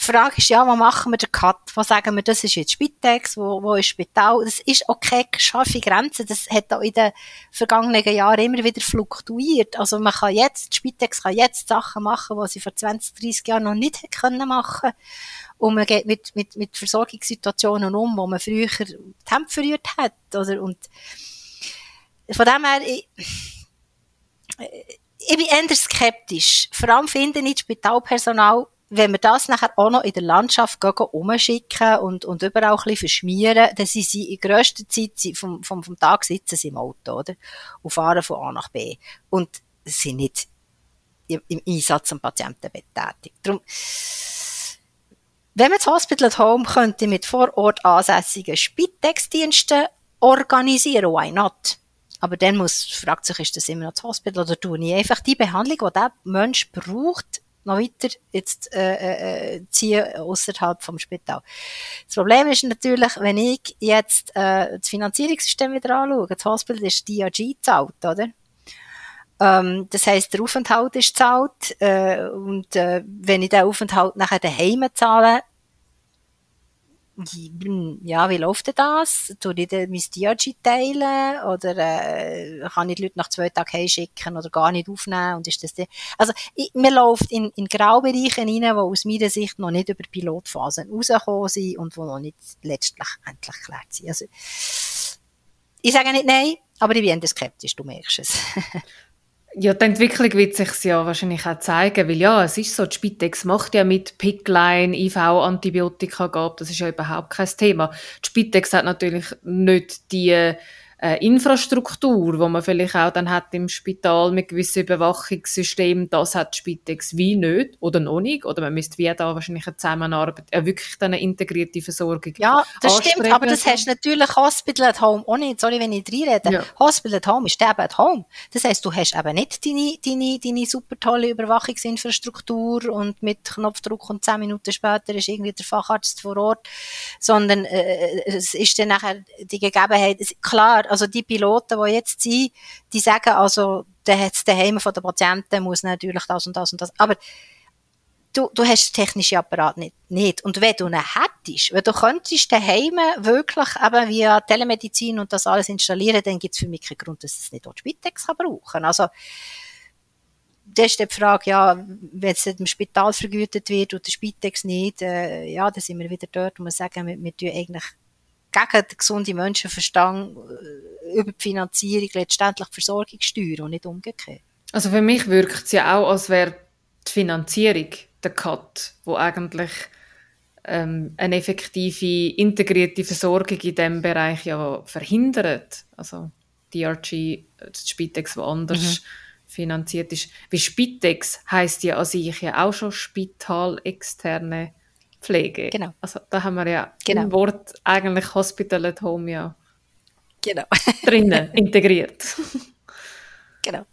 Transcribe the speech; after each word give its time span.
die 0.00 0.04
Frage 0.04 0.34
ist 0.38 0.48
ja, 0.48 0.64
wo 0.64 0.76
machen 0.76 1.10
wir 1.10 1.16
den 1.16 1.32
Cut? 1.32 1.58
Wo 1.74 1.82
sagen 1.82 2.14
wir, 2.14 2.22
das 2.22 2.44
ist 2.44 2.54
jetzt 2.54 2.72
Spitex, 2.72 3.36
wo, 3.36 3.60
wo 3.62 3.74
ist 3.74 3.88
Spital? 3.88 4.44
Das 4.44 4.60
ist 4.60 4.84
keine 5.00 5.26
scharfe 5.36 5.80
Grenze. 5.80 6.24
Das 6.24 6.48
hat 6.50 6.72
auch 6.72 6.82
in 6.82 6.92
den 6.92 7.10
vergangenen 7.50 8.04
Jahren 8.04 8.38
immer 8.38 8.62
wieder 8.62 8.80
fluktuiert. 8.80 9.76
Also 9.76 9.98
man 9.98 10.12
kann 10.12 10.34
jetzt, 10.34 10.74
Spitex 10.74 11.24
kann 11.24 11.34
jetzt 11.34 11.66
Sachen 11.66 12.04
machen, 12.04 12.38
die 12.40 12.48
sie 12.48 12.60
vor 12.60 12.76
20, 12.76 13.14
30 13.14 13.48
Jahren 13.48 13.64
noch 13.64 13.74
nicht 13.74 14.02
hätte 14.02 14.20
können 14.20 14.48
machen. 14.48 14.92
Und 15.58 15.74
man 15.74 15.84
geht 15.84 16.06
mit, 16.06 16.34
mit, 16.36 16.56
mit 16.56 16.76
Versorgungssituationen 16.76 17.92
um, 17.92 18.16
wo 18.16 18.28
man 18.28 18.38
früher 18.38 18.68
die 18.68 18.96
Hemd 19.28 19.50
verrührt 19.50 19.96
hat, 19.96 20.14
oder? 20.32 20.62
Und 20.62 20.78
von 22.30 22.46
dem 22.46 22.64
her, 22.64 22.80
ich, 22.86 23.08
ich 25.18 25.36
bin 25.36 25.46
eher 25.46 25.74
skeptisch. 25.74 26.68
Vor 26.70 26.88
allem 26.88 27.08
finde 27.08 27.40
ich 27.40 27.58
Spitalpersonal 27.58 28.68
wenn 28.90 29.12
wir 29.12 29.18
das 29.18 29.48
nachher 29.48 29.72
auch 29.76 29.90
noch 29.90 30.02
in 30.02 30.12
der 30.12 30.22
Landschaft 30.22 30.82
umschicken 30.82 31.98
und, 31.98 32.24
und 32.24 32.42
überall 32.42 32.72
ein 32.72 32.76
bisschen 32.76 32.96
verschmieren, 32.96 33.68
dann 33.76 33.86
sind 33.86 34.06
sie 34.06 34.32
in 34.32 34.40
grösster 34.40 34.88
Zeit 34.88 35.12
vom, 35.34 35.62
vom, 35.62 35.82
vom 35.82 35.98
Tag 35.98 36.24
sitzen 36.24 36.56
sie 36.56 36.68
im 36.68 36.78
Auto, 36.78 37.12
oder? 37.12 37.34
Und 37.82 37.90
fahren 37.90 38.22
von 38.22 38.48
A 38.48 38.52
nach 38.52 38.68
B. 38.68 38.96
Und 39.28 39.62
sind 39.84 40.16
nicht 40.16 40.48
im, 41.26 41.42
im 41.48 41.60
Einsatz 41.66 42.12
am 42.12 42.20
Patientenbett 42.20 42.86
tätig. 42.94 43.34
Darum, 43.42 43.60
wenn 45.54 45.70
man 45.70 45.78
das 45.78 45.86
Hospital 45.86 46.28
at 46.28 46.38
Home 46.38 46.64
könnte 46.64 47.06
mit 47.08 47.26
vor 47.26 47.56
Ort 47.58 47.84
ansässigen 47.84 48.56
Spitex-Diensten 48.56 49.86
organisieren, 50.20 51.12
why 51.12 51.30
not? 51.30 51.78
Aber 52.20 52.36
dann 52.36 52.56
muss, 52.56 52.84
fragt 52.84 53.26
sich, 53.26 53.38
ist 53.38 53.56
das 53.56 53.68
immer 53.68 53.84
noch 53.86 53.92
das 53.92 54.02
Hospital 54.02 54.44
oder 54.44 54.58
tue 54.58 54.78
ich 54.78 54.94
einfach 54.94 55.20
die 55.20 55.36
Behandlung, 55.36 55.78
die 55.78 55.92
der 55.92 56.12
Mensch 56.24 56.70
braucht, 56.72 57.42
noch 57.68 57.78
weiter 57.78 58.14
jetzt 58.32 58.74
äh, 58.74 59.56
äh, 59.56 59.66
ziehen 59.70 60.04
außerhalb 60.16 60.82
vom 60.82 60.98
Spital. 60.98 61.40
Das 62.06 62.14
Problem 62.14 62.48
ist 62.48 62.64
natürlich, 62.64 63.12
wenn 63.20 63.38
ich 63.38 63.76
jetzt 63.78 64.30
äh, 64.34 64.78
das 64.78 64.88
Finanzierungssystem 64.88 65.72
wieder 65.72 66.00
anschaue, 66.00 66.26
das 66.26 66.44
Hospital 66.44 66.84
ist 66.84 67.08
DRG 67.08 67.54
zahlt, 67.62 68.04
oder? 68.04 68.28
Ähm, 69.40 69.86
das 69.90 70.06
heißt, 70.06 70.32
der 70.32 70.42
Aufenthalt 70.42 70.96
ist 70.96 71.16
zahlt 71.16 71.80
äh, 71.80 72.26
und 72.28 72.74
äh, 72.74 73.04
wenn 73.06 73.42
ich 73.42 73.50
den 73.50 73.64
Aufenthalt 73.64 74.16
nachher 74.16 74.40
daheim 74.40 74.84
zahle, 74.94 75.42
ja, 78.04 78.30
wie 78.30 78.36
läuft 78.36 78.68
denn 78.68 78.74
das? 78.76 79.34
Tue 79.40 79.54
ich 79.56 79.72
mein 79.72 79.90
DRG 79.90 80.54
teilen? 80.62 81.42
Oder 81.44 81.76
äh, 81.76 82.68
kann 82.72 82.88
ich 82.88 82.96
die 82.96 83.02
Leute 83.02 83.18
nach 83.18 83.28
zwei 83.28 83.48
Tagen 83.48 83.72
heimschicken 83.72 84.36
oder 84.36 84.50
gar 84.50 84.70
nicht 84.70 84.88
aufnehmen? 84.88 85.36
Und 85.36 85.48
ist 85.48 85.62
das 85.62 85.74
die? 85.74 85.86
Also, 86.16 86.32
ich, 86.54 86.70
man 86.74 86.94
läuft 86.94 87.32
in, 87.32 87.50
in 87.56 87.66
Graubereiche 87.66 88.42
rein, 88.42 88.46
die 88.46 88.64
aus 88.64 89.04
meiner 89.04 89.30
Sicht 89.30 89.58
noch 89.58 89.70
nicht 89.70 89.88
über 89.88 90.04
Pilotphasen 90.10 90.90
rausgekommen 90.90 91.48
sind 91.48 91.78
und 91.78 91.96
die 91.96 92.00
noch 92.00 92.20
nicht 92.20 92.38
letztlich 92.62 93.08
endlich 93.26 93.56
geklärt 93.56 93.92
sind. 93.92 94.08
Also, 94.08 94.24
ich 95.82 95.92
sage 95.92 96.12
nicht 96.12 96.26
nein, 96.26 96.54
aber 96.78 96.94
ich 96.94 97.02
bin 97.02 97.26
skeptisch, 97.26 97.74
du 97.74 97.84
merkst 97.84 98.20
es. 98.20 98.38
Ja, 99.54 99.74
die 99.74 99.84
Entwicklung 99.84 100.32
wird 100.34 100.54
sich 100.54 100.84
ja 100.84 101.04
wahrscheinlich 101.04 101.46
auch 101.46 101.58
zeigen, 101.58 102.08
weil 102.08 102.16
ja, 102.16 102.44
es 102.44 102.58
ist 102.58 102.76
so, 102.76 102.86
die 102.86 102.94
Spitex 102.94 103.44
macht 103.44 103.74
ja 103.74 103.82
mit 103.82 104.18
Pickline, 104.18 104.96
IV, 104.96 105.16
Antibiotika 105.16 106.26
gab, 106.28 106.58
das 106.58 106.70
ist 106.70 106.78
ja 106.78 106.88
überhaupt 106.88 107.30
kein 107.30 107.48
Thema. 107.56 107.90
Die 108.24 108.28
Spitex 108.28 108.72
hat 108.72 108.84
natürlich 108.84 109.26
nicht 109.42 110.12
die 110.12 110.54
äh, 111.00 111.24
Infrastruktur, 111.24 112.38
wo 112.38 112.48
man 112.48 112.62
vielleicht 112.62 112.96
auch 112.96 113.10
dann 113.10 113.30
hat 113.30 113.54
im 113.54 113.68
Spital 113.68 114.32
mit 114.32 114.48
gewissen 114.48 114.82
Überwachungssystemen, 114.82 116.10
das 116.10 116.34
hat 116.34 116.56
Spitex 116.56 117.16
wie 117.16 117.36
nicht 117.36 117.76
oder 117.80 118.00
noch 118.00 118.20
nicht, 118.20 118.44
oder 118.44 118.62
man 118.62 118.74
müsste 118.74 118.98
wie 118.98 119.12
da 119.14 119.34
wahrscheinlich 119.34 119.66
eine 119.66 119.76
Zusammenarbeit, 119.76 120.46
äh, 120.50 120.64
wirklich 120.64 120.96
eine 121.00 121.20
integrierte 121.20 121.80
Versorgung 121.80 122.34
Ja, 122.38 122.64
das 122.80 122.98
stimmt, 122.98 123.32
aber 123.32 123.46
das 123.46 123.64
hast 123.64 123.86
natürlich 123.86 124.34
Hospital 124.34 124.88
at 124.88 125.00
Home 125.00 125.22
auch 125.26 125.36
nicht, 125.36 125.60
sorry, 125.60 125.78
wenn 125.78 125.92
ich 125.92 126.04
reinrede, 126.12 126.50
ja. 126.50 126.64
Hospital 126.80 127.18
at 127.18 127.26
Home 127.28 127.46
ist 127.46 127.62
eben 127.62 127.70
at 127.78 127.96
Home. 127.96 128.24
Das 128.52 128.64
heisst, 128.64 128.84
du 128.84 128.92
hast 128.92 129.14
eben 129.14 129.34
nicht 129.34 129.64
deine, 129.64 129.96
deine, 130.04 130.38
deine 130.42 130.66
super 130.66 130.98
tolle 130.98 131.30
Überwachungsinfrastruktur 131.30 132.90
und 132.90 133.22
mit 133.22 133.44
Knopfdruck 133.44 134.10
und 134.10 134.24
zehn 134.24 134.40
Minuten 134.40 134.72
später 134.72 135.14
ist 135.14 135.28
irgendwie 135.28 135.52
der 135.52 135.64
Facharzt 135.64 136.22
vor 136.22 136.36
Ort, 136.36 136.66
sondern 137.20 137.64
äh, 137.66 138.22
es 138.26 138.54
ist 138.54 138.76
dann 138.80 138.88
nachher 138.88 139.22
die 139.40 139.60
Gegebenheit, 139.60 140.18
klar, 140.42 140.87
also 140.88 141.06
die 141.06 141.22
Piloten, 141.22 141.78
die 141.84 141.92
jetzt 141.92 142.20
sind, 142.20 142.52
die 142.92 143.00
sagen 143.00 143.30
also, 143.30 143.84
der 144.06 144.30
daheim 144.46 144.80
von 144.80 144.92
den 144.92 145.02
Patienten 145.02 145.62
muss 145.62 145.82
natürlich 145.82 146.24
das 146.26 146.46
und 146.46 146.56
das 146.56 146.72
und 146.72 146.80
das. 146.80 146.92
Aber 146.98 147.16
du, 148.32 148.50
du 148.54 148.64
hast 148.64 148.96
den 148.96 149.04
technischen 149.04 149.38
Apparat 149.38 149.76
nicht, 149.76 149.94
nicht. 150.08 150.44
Und 150.44 150.60
wenn 150.60 150.74
du 150.76 150.86
ihn 150.86 150.94
hättest, 150.94 151.72
wenn 151.72 151.82
du 151.82 151.92
könntest 151.92 152.50
daheim 152.50 152.96
wirklich 153.18 153.68
eben 153.84 154.08
via 154.08 154.40
Telemedizin 154.40 155.18
und 155.18 155.32
das 155.32 155.46
alles 155.46 155.68
installieren, 155.68 156.22
dann 156.24 156.38
gibt 156.38 156.54
es 156.54 156.60
für 156.60 156.68
mich 156.68 156.82
keinen 156.82 156.98
Grund, 156.98 157.24
dass 157.24 157.38
es 157.38 157.52
nicht 157.52 157.66
die 157.66 157.70
Spitex 157.76 158.26
kann 158.26 158.36
brauchen. 158.36 158.84
Also, 158.84 159.06
das 160.64 160.86
ist 160.86 161.00
die 161.00 161.06
Frage, 161.06 161.50
ja, 161.50 161.84
wenn 162.12 162.32
es 162.32 162.46
im 162.46 162.66
Spital 162.66 163.12
vergütet 163.12 163.68
wird 163.70 163.94
und 163.94 164.06
der 164.06 164.12
Spitex 164.12 164.64
nicht, 164.64 165.02
äh, 165.02 165.44
ja, 165.46 165.70
dann 165.70 165.80
sind 165.80 165.98
wir 165.98 166.10
wieder 166.10 166.28
dort, 166.30 166.60
wo 166.60 166.64
wir 166.64 166.70
sagen, 166.70 167.06
wir, 167.06 167.16
wir 167.18 167.36
tun 167.36 167.48
eigentlich 167.48 167.84
gegen 168.66 168.86
den 168.88 168.96
gesunden 168.96 169.36
Menschenverstand 169.36 170.36
äh, 170.36 171.18
über 171.18 171.32
die 171.32 171.42
Finanzierung 171.42 172.08
letztendlich 172.14 172.68
die 172.68 172.74
Versorgung 172.74 173.20
steuern 173.20 173.60
und 173.60 173.70
nicht 173.70 173.86
umgekehrt. 173.86 174.42
Also 174.72 174.90
für 174.90 175.02
mich 175.02 175.26
wirkt 175.28 175.64
es 175.64 175.72
ja 175.72 175.96
auch, 175.96 176.10
als 176.10 176.28
wäre 176.28 176.54
die 177.06 177.12
Finanzierung 177.12 177.88
der 178.22 178.30
Cut, 178.32 178.94
wo 179.04 179.16
eigentlich 179.16 179.70
ähm, 180.64 181.14
eine 181.16 181.36
effektive, 181.36 182.34
integrierte 182.36 183.04
Versorgung 183.04 183.58
in 183.58 183.74
diesem 183.74 184.02
Bereich 184.02 184.44
ja 184.44 184.82
verhindert. 184.84 185.84
Also 185.96 186.30
DRG, 186.74 187.10
die 187.10 187.46
Spitex, 187.74 188.36
woanders 188.36 189.00
mhm. 189.00 189.04
finanziert 189.46 190.12
ist. 190.12 190.30
Wie 190.50 190.58
Spitex 190.58 191.40
heißt 191.50 191.82
ja 191.84 191.96
an 191.96 192.04
sich 192.04 192.40
ja 192.42 192.64
auch 192.64 192.72
schon 192.72 192.92
Spital 192.92 193.80
externe 193.84 194.74
Pflege. 195.20 195.70
Genau. 195.70 195.94
Also 196.00 196.20
da 196.30 196.42
haben 196.42 196.54
wir 196.54 196.68
ja 196.68 196.92
genau. 197.04 197.22
im 197.22 197.32
Wort 197.32 197.74
eigentlich 197.84 198.34
Hospital 198.34 198.86
at 198.86 199.02
Home 199.02 199.30
ja 199.30 199.54
genau. 200.42 200.64
drinnen 201.04 201.50
integriert. 201.54 202.36
genau. 203.62 203.84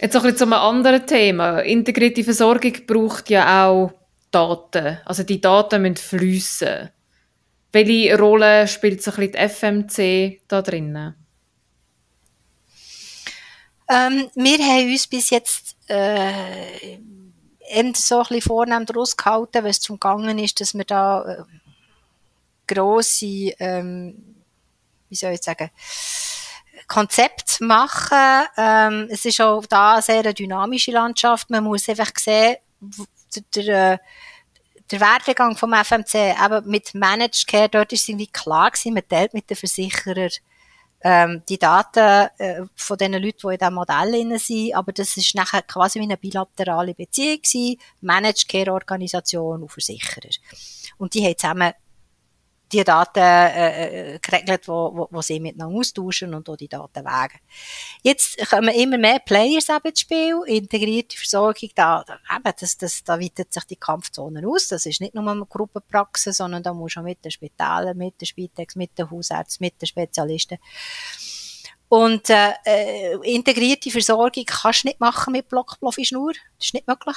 Jetzt 0.00 0.14
noch 0.14 0.24
ein 0.24 0.32
bisschen 0.32 0.38
zu 0.38 0.44
einem 0.44 0.52
anderen 0.54 1.06
Thema. 1.06 1.60
Integrierte 1.60 2.24
Versorgung 2.24 2.72
braucht 2.86 3.28
ja 3.28 3.66
auch 3.66 3.92
Daten. 4.30 4.98
Also 5.04 5.22
die 5.24 5.40
Daten 5.40 5.82
müssen 5.82 5.96
fließen. 5.96 6.90
Welche 7.72 8.18
Rolle 8.18 8.66
spielt 8.66 9.02
so 9.02 9.12
ein 9.12 9.30
bisschen 9.30 9.32
die 9.32 9.48
FMC 9.48 10.40
da 10.48 10.62
drinnen? 10.62 11.14
Ähm, 13.90 14.30
wir 14.34 14.58
haben 14.58 14.90
uns 14.90 15.06
bis 15.06 15.30
jetzt 15.30 15.76
äh, 15.88 16.98
eben 17.70 17.94
so 17.94 18.18
ein 18.18 18.22
bisschen 18.22 18.42
vornehm 18.42 18.86
daraus 18.86 19.16
gehalten, 19.16 19.64
wenn 19.64 19.70
es 19.70 19.80
zum 19.80 19.98
Gangen 19.98 20.38
ist, 20.38 20.60
dass 20.60 20.74
wir 20.74 20.84
da 20.84 21.24
äh, 21.24 21.42
grosse, 22.66 23.52
ähm, 23.58 24.36
wie 25.08 25.14
soll 25.16 25.32
ich 25.32 25.42
sagen, 25.42 25.70
Konzept 26.86 27.60
machen. 27.60 28.46
Ähm, 28.56 29.08
es 29.10 29.24
ist 29.24 29.40
auch 29.40 29.64
da 29.66 29.94
eine 29.94 30.02
sehr 30.02 30.32
dynamische 30.32 30.90
Landschaft. 30.90 31.50
Man 31.50 31.64
muss 31.64 31.88
einfach 31.88 32.10
sehen, 32.16 32.56
der, 33.54 33.68
äh, 33.68 33.98
der 34.90 35.00
Werdegang 35.00 35.56
vom 35.56 35.72
FMC, 35.72 36.34
eben 36.44 36.68
mit 36.68 36.94
Managed 36.94 37.46
Care, 37.46 37.68
dort 37.68 37.92
ist 37.92 38.08
irgendwie 38.08 38.26
klar 38.26 38.70
gewesen, 38.70 38.94
man 38.94 39.06
teilt 39.08 39.34
mit 39.34 39.48
den 39.48 39.56
Versicherern 39.56 40.30
ähm, 41.02 41.42
die 41.48 41.58
Daten 41.58 42.28
äh, 42.38 42.62
von 42.74 42.98
den 42.98 43.12
Leuten, 43.12 43.38
die 43.42 43.54
in 43.54 43.58
diesem 43.58 43.74
Modell 43.74 44.38
sind, 44.38 44.74
aber 44.74 44.92
das 44.92 45.16
ist 45.16 45.34
nachher 45.34 45.62
quasi 45.62 45.98
wie 45.98 46.04
eine 46.04 46.16
bilaterale 46.16 46.94
Beziehung 46.94 47.40
gewesen, 47.42 47.80
Managed 48.00 48.48
Care 48.48 48.72
Organisation 48.72 49.62
und 49.62 49.72
Versicherer. 49.72 50.30
Und 50.98 51.14
die 51.14 51.24
haben 51.24 51.38
zusammen 51.38 51.72
die 52.72 52.84
Daten 52.84 53.18
äh, 53.18 54.14
äh, 54.14 54.18
geregelt, 54.20 54.68
wo, 54.68 54.92
wo, 54.94 55.08
wo 55.10 55.22
sie 55.22 55.40
miteinander 55.40 55.78
austauschen 55.78 56.34
und 56.34 56.48
auch 56.48 56.56
die 56.56 56.68
Daten 56.68 57.04
wägen. 57.04 57.40
Jetzt 58.02 58.38
kommen 58.48 58.74
immer 58.74 58.98
mehr 58.98 59.18
Players 59.18 59.68
eben 59.68 59.88
ins 59.88 60.00
Spiel, 60.00 60.40
integrierte 60.46 61.16
Versorgung, 61.16 61.70
da, 61.74 62.04
eben, 62.34 62.54
das, 62.58 62.76
das, 62.76 63.02
da 63.04 63.18
weitet 63.18 63.52
sich 63.52 63.64
die 63.64 63.76
Kampfzone 63.76 64.46
aus. 64.46 64.68
Das 64.68 64.86
ist 64.86 65.00
nicht 65.00 65.14
nur 65.14 65.28
eine 65.28 65.46
Gruppenpraxis, 65.46 66.36
sondern 66.36 66.62
da 66.62 66.72
muss 66.72 66.96
man 66.96 67.06
mit 67.06 67.24
den 67.24 67.30
Spitälern, 67.30 67.96
mit 67.96 68.20
den 68.20 68.26
Spitex, 68.26 68.76
mit 68.76 68.96
den 68.98 69.10
Hausärzten, 69.10 69.64
mit 69.64 69.80
den 69.80 69.86
Spezialisten. 69.86 70.58
Und 71.88 72.30
äh, 72.30 72.52
äh, 72.64 73.14
integrierte 73.24 73.90
Versorgung 73.90 74.44
kannst 74.46 74.84
du 74.84 74.88
nicht 74.88 75.00
machen 75.00 75.32
mit 75.32 75.48
Blockprofi-Schnur. 75.48 76.34
Das 76.56 76.66
ist 76.66 76.74
nicht 76.74 76.86
möglich. 76.86 77.16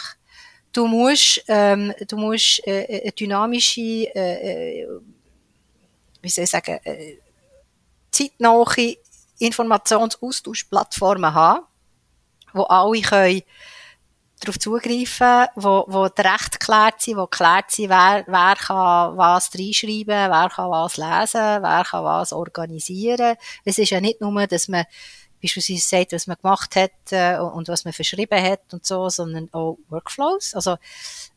Du 0.72 0.88
musst, 0.88 1.44
ähm, 1.48 1.94
du 2.08 2.18
musst 2.18 2.66
äh, 2.66 3.02
eine 3.04 3.12
dynamische 3.12 3.82
äh, 4.16 4.82
äh 4.82 4.88
wie 6.24 6.30
soll 6.30 6.46
ich 6.46 6.50
sagen, 6.50 6.80
äh, 6.84 7.18
zeitnahe 8.10 8.98
Informationsaustauschplattformen 9.40 11.34
haben, 11.34 11.66
wo 12.54 12.64
alle 12.64 13.02
können 13.02 13.42
darauf 14.40 14.60
zugreifen, 14.60 15.48
wo, 15.56 15.86
wo 15.88 16.08
die 16.10 16.22
Rechte 16.22 16.58
geklärt 16.60 17.02
sind, 17.02 17.18
wo 17.18 17.28
geklärt 17.28 17.72
sind, 17.72 17.90
wer, 17.90 18.24
wer 18.28 18.56
kann 18.56 19.18
was 19.18 19.52
reinschreiben, 19.54 20.08
wer 20.08 20.50
kann 20.50 20.70
was 20.70 20.98
lesen, 20.98 21.64
wer 21.64 21.84
kann 21.84 22.04
was 22.04 22.34
organisieren. 22.34 23.36
Es 23.64 23.78
ist 23.78 23.90
ja 23.90 24.02
nicht 24.02 24.22
nur, 24.22 24.48
dass 24.48 24.68
man 24.68 24.86
beispielsweise 25.42 25.88
sagt, 25.88 26.14
was 26.14 26.28
man 26.28 26.38
gemacht 26.42 26.76
hat 26.76 26.92
äh, 27.12 27.38
und 27.38 27.68
was 27.68 27.86
man 27.86 27.94
verschrieben 27.94 28.42
hat 28.42 28.74
und 28.74 28.86
so, 28.86 29.10
sondern 29.10 29.50
auch 29.52 29.78
Workflows. 29.90 30.54
Also 30.56 30.78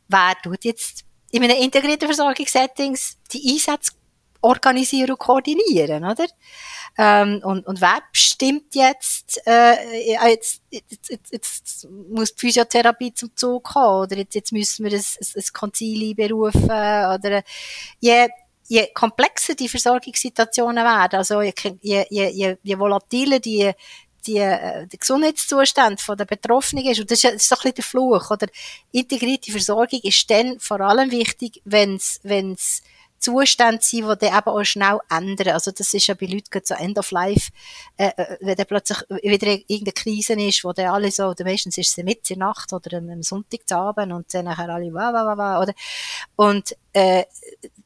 wer 0.09 0.35
tut 0.43 0.65
jetzt 0.65 1.05
in 1.31 1.43
einem 1.43 1.57
integrierten 1.57 2.07
Versorgungssettings 2.07 3.19
die 3.33 3.53
Einsätze 3.53 3.93
organisieren 4.47 5.11
und 5.11 5.19
koordinieren, 5.19 6.05
oder? 6.05 6.27
Ähm, 6.99 7.41
und, 7.45 7.67
und 7.67 7.81
wer 7.81 7.99
bestimmt 8.11 8.75
jetzt, 8.75 9.41
äh, 9.47 10.29
jetzt, 10.31 10.63
jetzt, 10.71 11.11
jetzt, 11.11 11.33
jetzt 11.33 11.89
muss 12.09 12.35
die 12.35 12.41
Physiotherapie 12.41 13.13
zum 13.13 13.31
Zug 13.37 13.65
kommen, 13.65 14.03
oder 14.05 14.17
jetzt, 14.17 14.35
jetzt 14.35 14.53
müssen 14.53 14.85
wir 14.85 14.93
ein, 14.93 14.99
ein, 14.99 15.29
ein 15.37 15.53
Konzili 15.53 16.15
berufen, 16.15 16.65
oder 16.65 17.43
je, 18.01 18.29
je 18.69 18.87
komplexer 18.95 19.55
die 19.55 19.69
Versorgungssituationen 19.69 20.85
werden, 20.85 21.19
also 21.19 21.43
je, 21.43 21.53
je, 21.83 22.07
je, 22.11 22.57
je 22.63 22.79
volatiler 22.79 23.41
die, 23.41 23.73
die, 24.27 24.39
äh, 24.39 24.87
der 24.87 24.99
Gesundheitszustand 24.99 26.03
der 26.09 26.25
Betroffenen 26.25 26.87
ist. 26.87 27.01
Und 27.01 27.11
das 27.11 27.23
ist, 27.23 27.25
das 27.25 27.35
ist 27.35 27.49
so 27.49 27.55
ein 27.55 27.59
bisschen 27.59 27.75
der 27.75 27.85
Fluch, 27.85 28.31
oder? 28.31 28.47
Integrierte 28.93 29.53
Versorgung 29.53 30.01
ist 30.03 30.31
dann 30.31 30.59
vor 30.61 30.81
allem 30.81 31.11
wichtig, 31.11 31.61
wenn 31.65 31.95
es 31.95 32.83
Zustände 33.19 33.83
sind, 33.83 34.09
die 34.09 34.27
dann 34.27 34.39
eben 34.39 34.49
auch 34.49 34.65
schnell 34.65 34.99
ändern. 35.11 35.55
Also 35.55 35.71
das 35.71 35.93
ist 35.95 36.07
ja 36.07 36.15
bei 36.15 36.27
Leuten 36.27 36.61
so 36.65 36.75
End 36.75 36.99
of 36.99 37.11
Life, 37.11 37.51
äh, 37.97 38.09
äh, 38.17 38.37
wenn 38.41 38.57
dann 38.57 38.67
plötzlich 38.67 38.99
wieder 39.09 39.49
irgendeine 39.49 39.93
Krise 39.93 40.35
ist, 40.35 40.65
wo 40.65 40.73
dann 40.73 40.87
alle 40.87 41.11
so, 41.11 41.27
oder 41.27 41.45
meistens 41.45 41.79
ist 41.79 41.97
es 41.97 42.05
Mitte 42.05 42.35
in 42.35 42.41
der 42.41 42.49
Nacht 42.49 42.73
oder 42.73 42.99
am 42.99 43.23
Sonntagabend 43.23 44.13
und 44.13 44.33
dann 44.33 44.47
nachher 44.47 44.69
alle 44.69 44.93
wa, 44.93 45.13
wa, 45.13 45.27
wa, 45.27 45.37
wa, 45.37 45.63
oder? 45.63 45.75
Und 46.37 46.77
äh, 46.93 47.25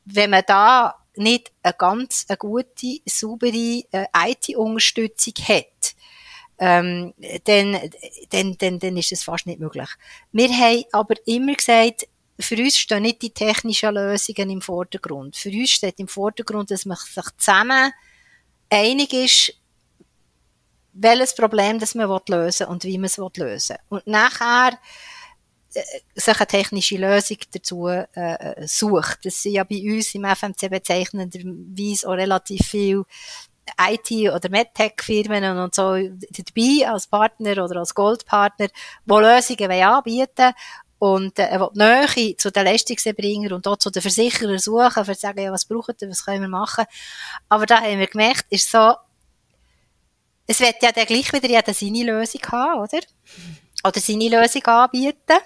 wenn 0.05 0.31
man 0.31 0.45
da 0.47 0.95
nicht 1.16 1.53
eine 1.62 1.75
ganz 1.75 2.27
eine 2.29 2.37
gute, 2.37 3.01
saubere 3.05 3.85
äh, 3.93 4.07
IT-Unterstützung 4.14 5.35
hat, 5.49 5.95
ähm, 6.59 7.14
dann, 7.45 7.79
dann, 8.31 8.57
dann, 8.59 8.79
dann 8.79 8.97
ist 8.97 9.12
es 9.12 9.25
fast 9.25 9.47
nicht 9.47 9.61
möglich. 9.61 9.88
Wir 10.33 10.51
haben 10.51 10.85
aber 10.93 11.14
immer 11.27 11.55
gesagt, 11.55 12.07
für 12.40 12.57
uns 12.57 12.79
stehen 12.79 13.03
nicht 13.03 13.22
die 13.22 13.31
technischen 13.31 13.94
Lösungen 13.94 14.50
im 14.50 14.61
Vordergrund. 14.61 15.37
Für 15.37 15.50
uns 15.50 15.70
steht 15.70 15.98
im 16.00 16.09
Vordergrund, 16.09 16.70
dass 16.70 16.87
man 16.87 16.96
sich 16.96 17.24
zusammen 17.38 17.92
einig 18.68 19.12
ist, 19.12 19.55
welches 20.92 21.35
Problem 21.35 21.79
das 21.79 21.94
man 21.94 22.09
lösen 22.29 22.66
will 22.66 22.72
und 22.72 22.85
wie 22.85 22.98
man 22.98 23.07
es 23.07 23.16
lösen 23.16 23.76
will. 23.76 23.98
Und 23.98 24.07
nachher 24.07 24.79
äh, 25.74 25.83
sich 26.14 26.37
eine 26.37 26.46
technische 26.46 26.96
Lösung 26.96 27.38
dazu 27.53 27.87
äh, 27.88 28.66
sucht. 28.66 29.20
Das 29.24 29.42
sind 29.42 29.53
ja 29.53 29.64
bei 29.64 29.83
uns 29.83 30.14
im 30.14 30.24
FMC 30.24 30.68
bezeichnenderweise 30.68 32.09
auch 32.09 32.12
relativ 32.12 32.66
viel 32.66 33.05
IT- 33.79 34.33
oder 34.33 34.50
MedTech-Firmen 34.50 35.59
und 35.59 35.74
so 35.74 35.94
dabei 35.94 36.88
als 36.88 37.07
Partner 37.07 37.64
oder 37.64 37.76
als 37.76 37.94
Goldpartner, 37.94 38.66
die 38.66 39.12
Lösungen 39.12 39.70
anbieten 39.70 40.38
wollen 40.38 40.55
und 41.01 41.39
äh, 41.39 41.45
er 41.45 41.61
will 41.61 41.71
die 41.75 41.79
Nähe 41.79 42.37
zu 42.37 42.53
den 42.53 42.65
Leistungserbringern 42.67 43.55
und 43.55 43.67
auch 43.67 43.79
zu 43.79 43.91
den 43.91 44.03
Versicherern 44.03 44.59
suchen, 44.59 45.05
für 45.07 45.15
zu 45.15 45.21
sagen, 45.21 45.41
ja, 45.43 45.51
was 45.51 45.65
brauchen 45.65 45.95
wir, 45.99 46.11
was 46.11 46.25
können 46.27 46.43
wir 46.43 46.49
machen. 46.49 46.85
Aber 47.49 47.65
da 47.65 47.81
haben 47.81 47.99
wir 47.99 48.07
gemerkt, 48.07 48.45
ist 48.51 48.71
so, 48.71 48.95
es 50.47 50.61
wird 50.61 50.83
ja 50.83 50.93
dann 50.93 51.07
gleich 51.07 51.33
wieder 51.33 51.49
jeder 51.49 51.73
seine 51.73 52.05
Lösung 52.05 52.43
haben, 52.53 52.81
oder? 52.81 53.01
Oder 53.83 53.99
seine 53.99 54.29
Lösung 54.29 54.63
anbieten. 54.67 55.39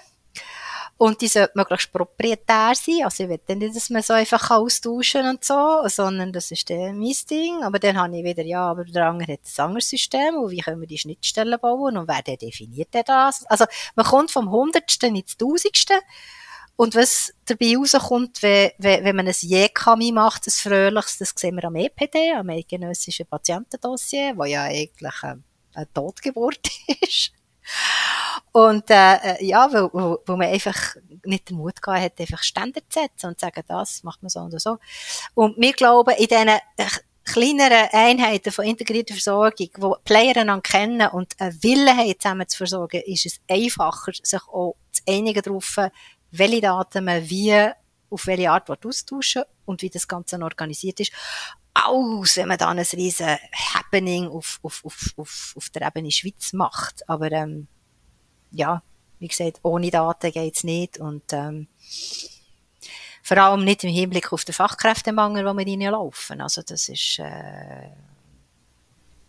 Und 0.97 1.19
die 1.19 1.27
sollte 1.27 1.51
möglichst 1.55 1.91
proprietär 1.91 2.71
sein. 2.73 3.03
Also 3.03 3.23
ich 3.23 3.29
will 3.29 3.55
nicht, 3.57 3.75
dass 3.75 3.89
man 3.89 4.01
so 4.01 4.13
einfach 4.13 4.49
austauschen 4.49 5.27
und 5.27 5.43
so, 5.43 5.81
sondern 5.87 6.31
das 6.31 6.51
ist 6.51 6.69
dann 6.69 6.97
mein 6.97 7.13
Ding. 7.29 7.63
Aber 7.63 7.79
dann 7.79 7.97
habe 7.97 8.17
ich 8.17 8.23
wieder, 8.23 8.43
ja, 8.43 8.69
aber 8.71 8.85
der 8.85 9.07
andere 9.07 9.33
hat 9.33 9.41
ein 9.57 9.65
anderes 9.65 9.89
System 9.89 10.35
und 10.35 10.51
wie 10.51 10.61
können 10.61 10.79
wir 10.79 10.87
die 10.87 10.97
Schnittstellen 10.97 11.59
bauen 11.59 11.97
und 11.97 12.07
wer 12.07 12.21
der 12.21 12.37
definiert 12.37 12.93
denn 12.93 13.03
das? 13.05 13.45
Also 13.47 13.65
man 13.95 14.05
kommt 14.05 14.31
vom 14.31 14.49
Hundertsten 14.49 15.15
ins 15.15 15.35
Tausendste. 15.35 15.95
Und 16.77 16.95
was 16.95 17.33
dabei 17.45 17.75
rauskommt, 17.77 18.41
wenn, 18.41 18.71
wenn, 18.77 19.03
wenn 19.05 19.15
man 19.15 19.27
ein 19.27 19.35
JKMI 19.39 20.11
macht, 20.11 20.47
ein 20.47 20.51
fröhliches, 20.51 21.17
das 21.17 21.33
sehen 21.35 21.55
wir 21.55 21.63
am 21.65 21.75
EPD, 21.75 22.33
am 22.33 22.49
Eidgenössischen 22.49 23.27
Patientendossier, 23.27 24.33
wo 24.35 24.43
ja 24.43 24.63
eigentlich 24.63 25.23
eine, 25.23 25.43
eine 25.73 25.93
Totgeburt 25.93 26.69
ist. 27.01 27.31
Und 28.55 28.89
äh, 28.89 29.15
äh, 29.15 29.45
ja, 29.45 29.67
weil, 29.73 29.89
weil, 29.91 30.17
weil 30.25 30.37
man 30.37 30.47
einfach 30.47 30.95
nicht 31.25 31.49
den 31.49 31.57
Mut 31.57 31.81
gehabt 31.81 32.01
hat, 32.01 32.21
einfach 32.21 32.41
Standard 32.41 32.85
zu 32.87 33.01
setzen 33.01 33.27
und 33.27 33.37
zu 33.37 33.45
sagen, 33.45 33.61
das 33.67 34.01
macht 34.03 34.23
man 34.23 34.29
so 34.29 34.39
und 34.39 34.57
so. 34.61 34.77
Und 35.33 35.57
wir 35.57 35.73
glauben, 35.73 36.15
in 36.15 36.27
diesen 36.27 36.47
äh, 36.47 36.61
kleineren 37.25 37.89
Einheiten 37.91 38.53
von 38.53 38.63
integrierter 38.63 39.13
Versorgung, 39.13 39.67
wo 39.75 39.97
Player 40.05 40.37
einander 40.37 40.61
kennen 40.61 41.09
und 41.09 41.33
einen 41.37 41.61
Willen 41.63 41.97
haben, 41.97 42.17
zusammen 42.17 42.47
zu 42.47 42.59
versorgen, 42.59 43.01
ist 43.05 43.25
es 43.25 43.41
einfacher, 43.49 44.13
sich 44.23 44.41
auch 44.47 44.77
zu 44.89 45.01
einigen 45.05 45.41
darauf, 45.41 45.77
welche 46.31 46.61
Daten 46.61 47.03
man 47.03 47.29
wie 47.29 47.71
auf 48.09 48.25
welche 48.25 48.51
Art 48.51 48.69
austauschen 48.69 49.43
und 49.65 49.81
wie 49.81 49.89
das 49.89 50.07
Ganze 50.07 50.39
organisiert 50.39 51.01
ist. 51.01 51.11
Aus, 51.73 52.37
wenn 52.37 52.47
man 52.47 52.57
dann 52.57 52.79
ein 52.79 52.85
riesen 52.93 53.37
Happening 53.73 54.29
auf, 54.29 54.59
auf, 54.63 54.85
auf, 54.85 55.13
auf, 55.17 55.53
auf 55.57 55.69
der 55.71 55.87
Ebene 55.87 56.09
Schweiz 56.09 56.53
macht. 56.53 57.03
Aber 57.09 57.29
ähm, 57.33 57.67
ja, 58.55 58.81
wie 59.19 59.27
gesagt, 59.27 59.59
ohne 59.63 59.89
Daten 59.91 60.31
geht's 60.31 60.63
nicht 60.63 60.97
und 60.97 61.23
ähm, 61.31 61.67
vor 63.23 63.37
allem 63.37 63.63
nicht 63.63 63.83
im 63.83 63.89
Hinblick 63.89 64.31
auf 64.31 64.45
den 64.45 64.53
Fachkräftemangel, 64.53 65.45
wo 65.45 65.53
wir 65.53 65.65
reinlaufen. 65.65 66.41
Also 66.41 66.61
das 66.61 66.89
ist 66.89 67.19
äh, 67.19 67.89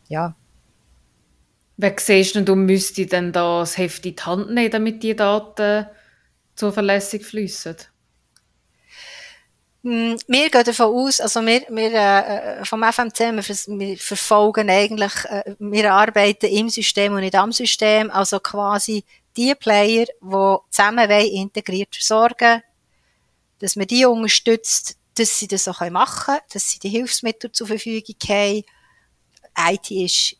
ja. 0.09 0.35
Wer 1.79 1.95
siehst 1.99 2.35
du, 2.35 2.43
du 2.43 2.55
müsstest 2.57 3.13
denn 3.13 3.33
da 3.33 3.61
das 3.61 3.77
Heft 3.77 4.07
in 4.07 4.17
die 4.17 4.23
Hand 4.23 4.51
nehmen, 4.51 4.71
damit 4.71 5.03
die 5.03 5.17
Daten 5.17 5.87
zuverlässig 6.55 7.25
fließen? 7.25 7.77
Hm, 9.87 10.19
wir 10.27 10.51
gehen 10.51 10.65
davon 10.65 10.87
aus, 10.87 11.21
also 11.21 11.47
wir, 11.47 11.63
wir 11.69 11.95
äh, 11.95 12.65
vom 12.65 12.83
FMC, 12.83 13.21
wir, 13.21 13.79
wir 13.79 13.97
verfolgen 13.97 14.69
eigentlich, 14.69 15.13
äh, 15.27 15.55
wir 15.61 15.93
arbeiten 15.93 16.47
im 16.47 16.69
System 16.69 17.15
und 17.15 17.21
nicht 17.21 17.37
am 17.37 17.53
System, 17.53 18.11
also 18.11 18.41
quasi 18.41 19.05
die 19.37 19.55
Player, 19.55 20.07
die 20.21 20.57
zusammen 20.71 21.09
integriert 21.09 21.95
versorgen, 21.95 22.65
dass 23.61 23.77
man 23.77 23.87
die 23.87 24.05
unterstützt, 24.05 24.97
dass 25.15 25.39
sie 25.39 25.47
das 25.47 25.69
auch 25.69 25.89
machen 25.89 26.35
können, 26.35 26.41
dass 26.53 26.69
sie 26.69 26.81
die 26.81 26.89
Hilfsmittel 26.89 27.53
zur 27.53 27.69
Verfügung 27.69 28.17
haben. 28.27 28.65
IT 29.71 29.91
ist 29.93 30.37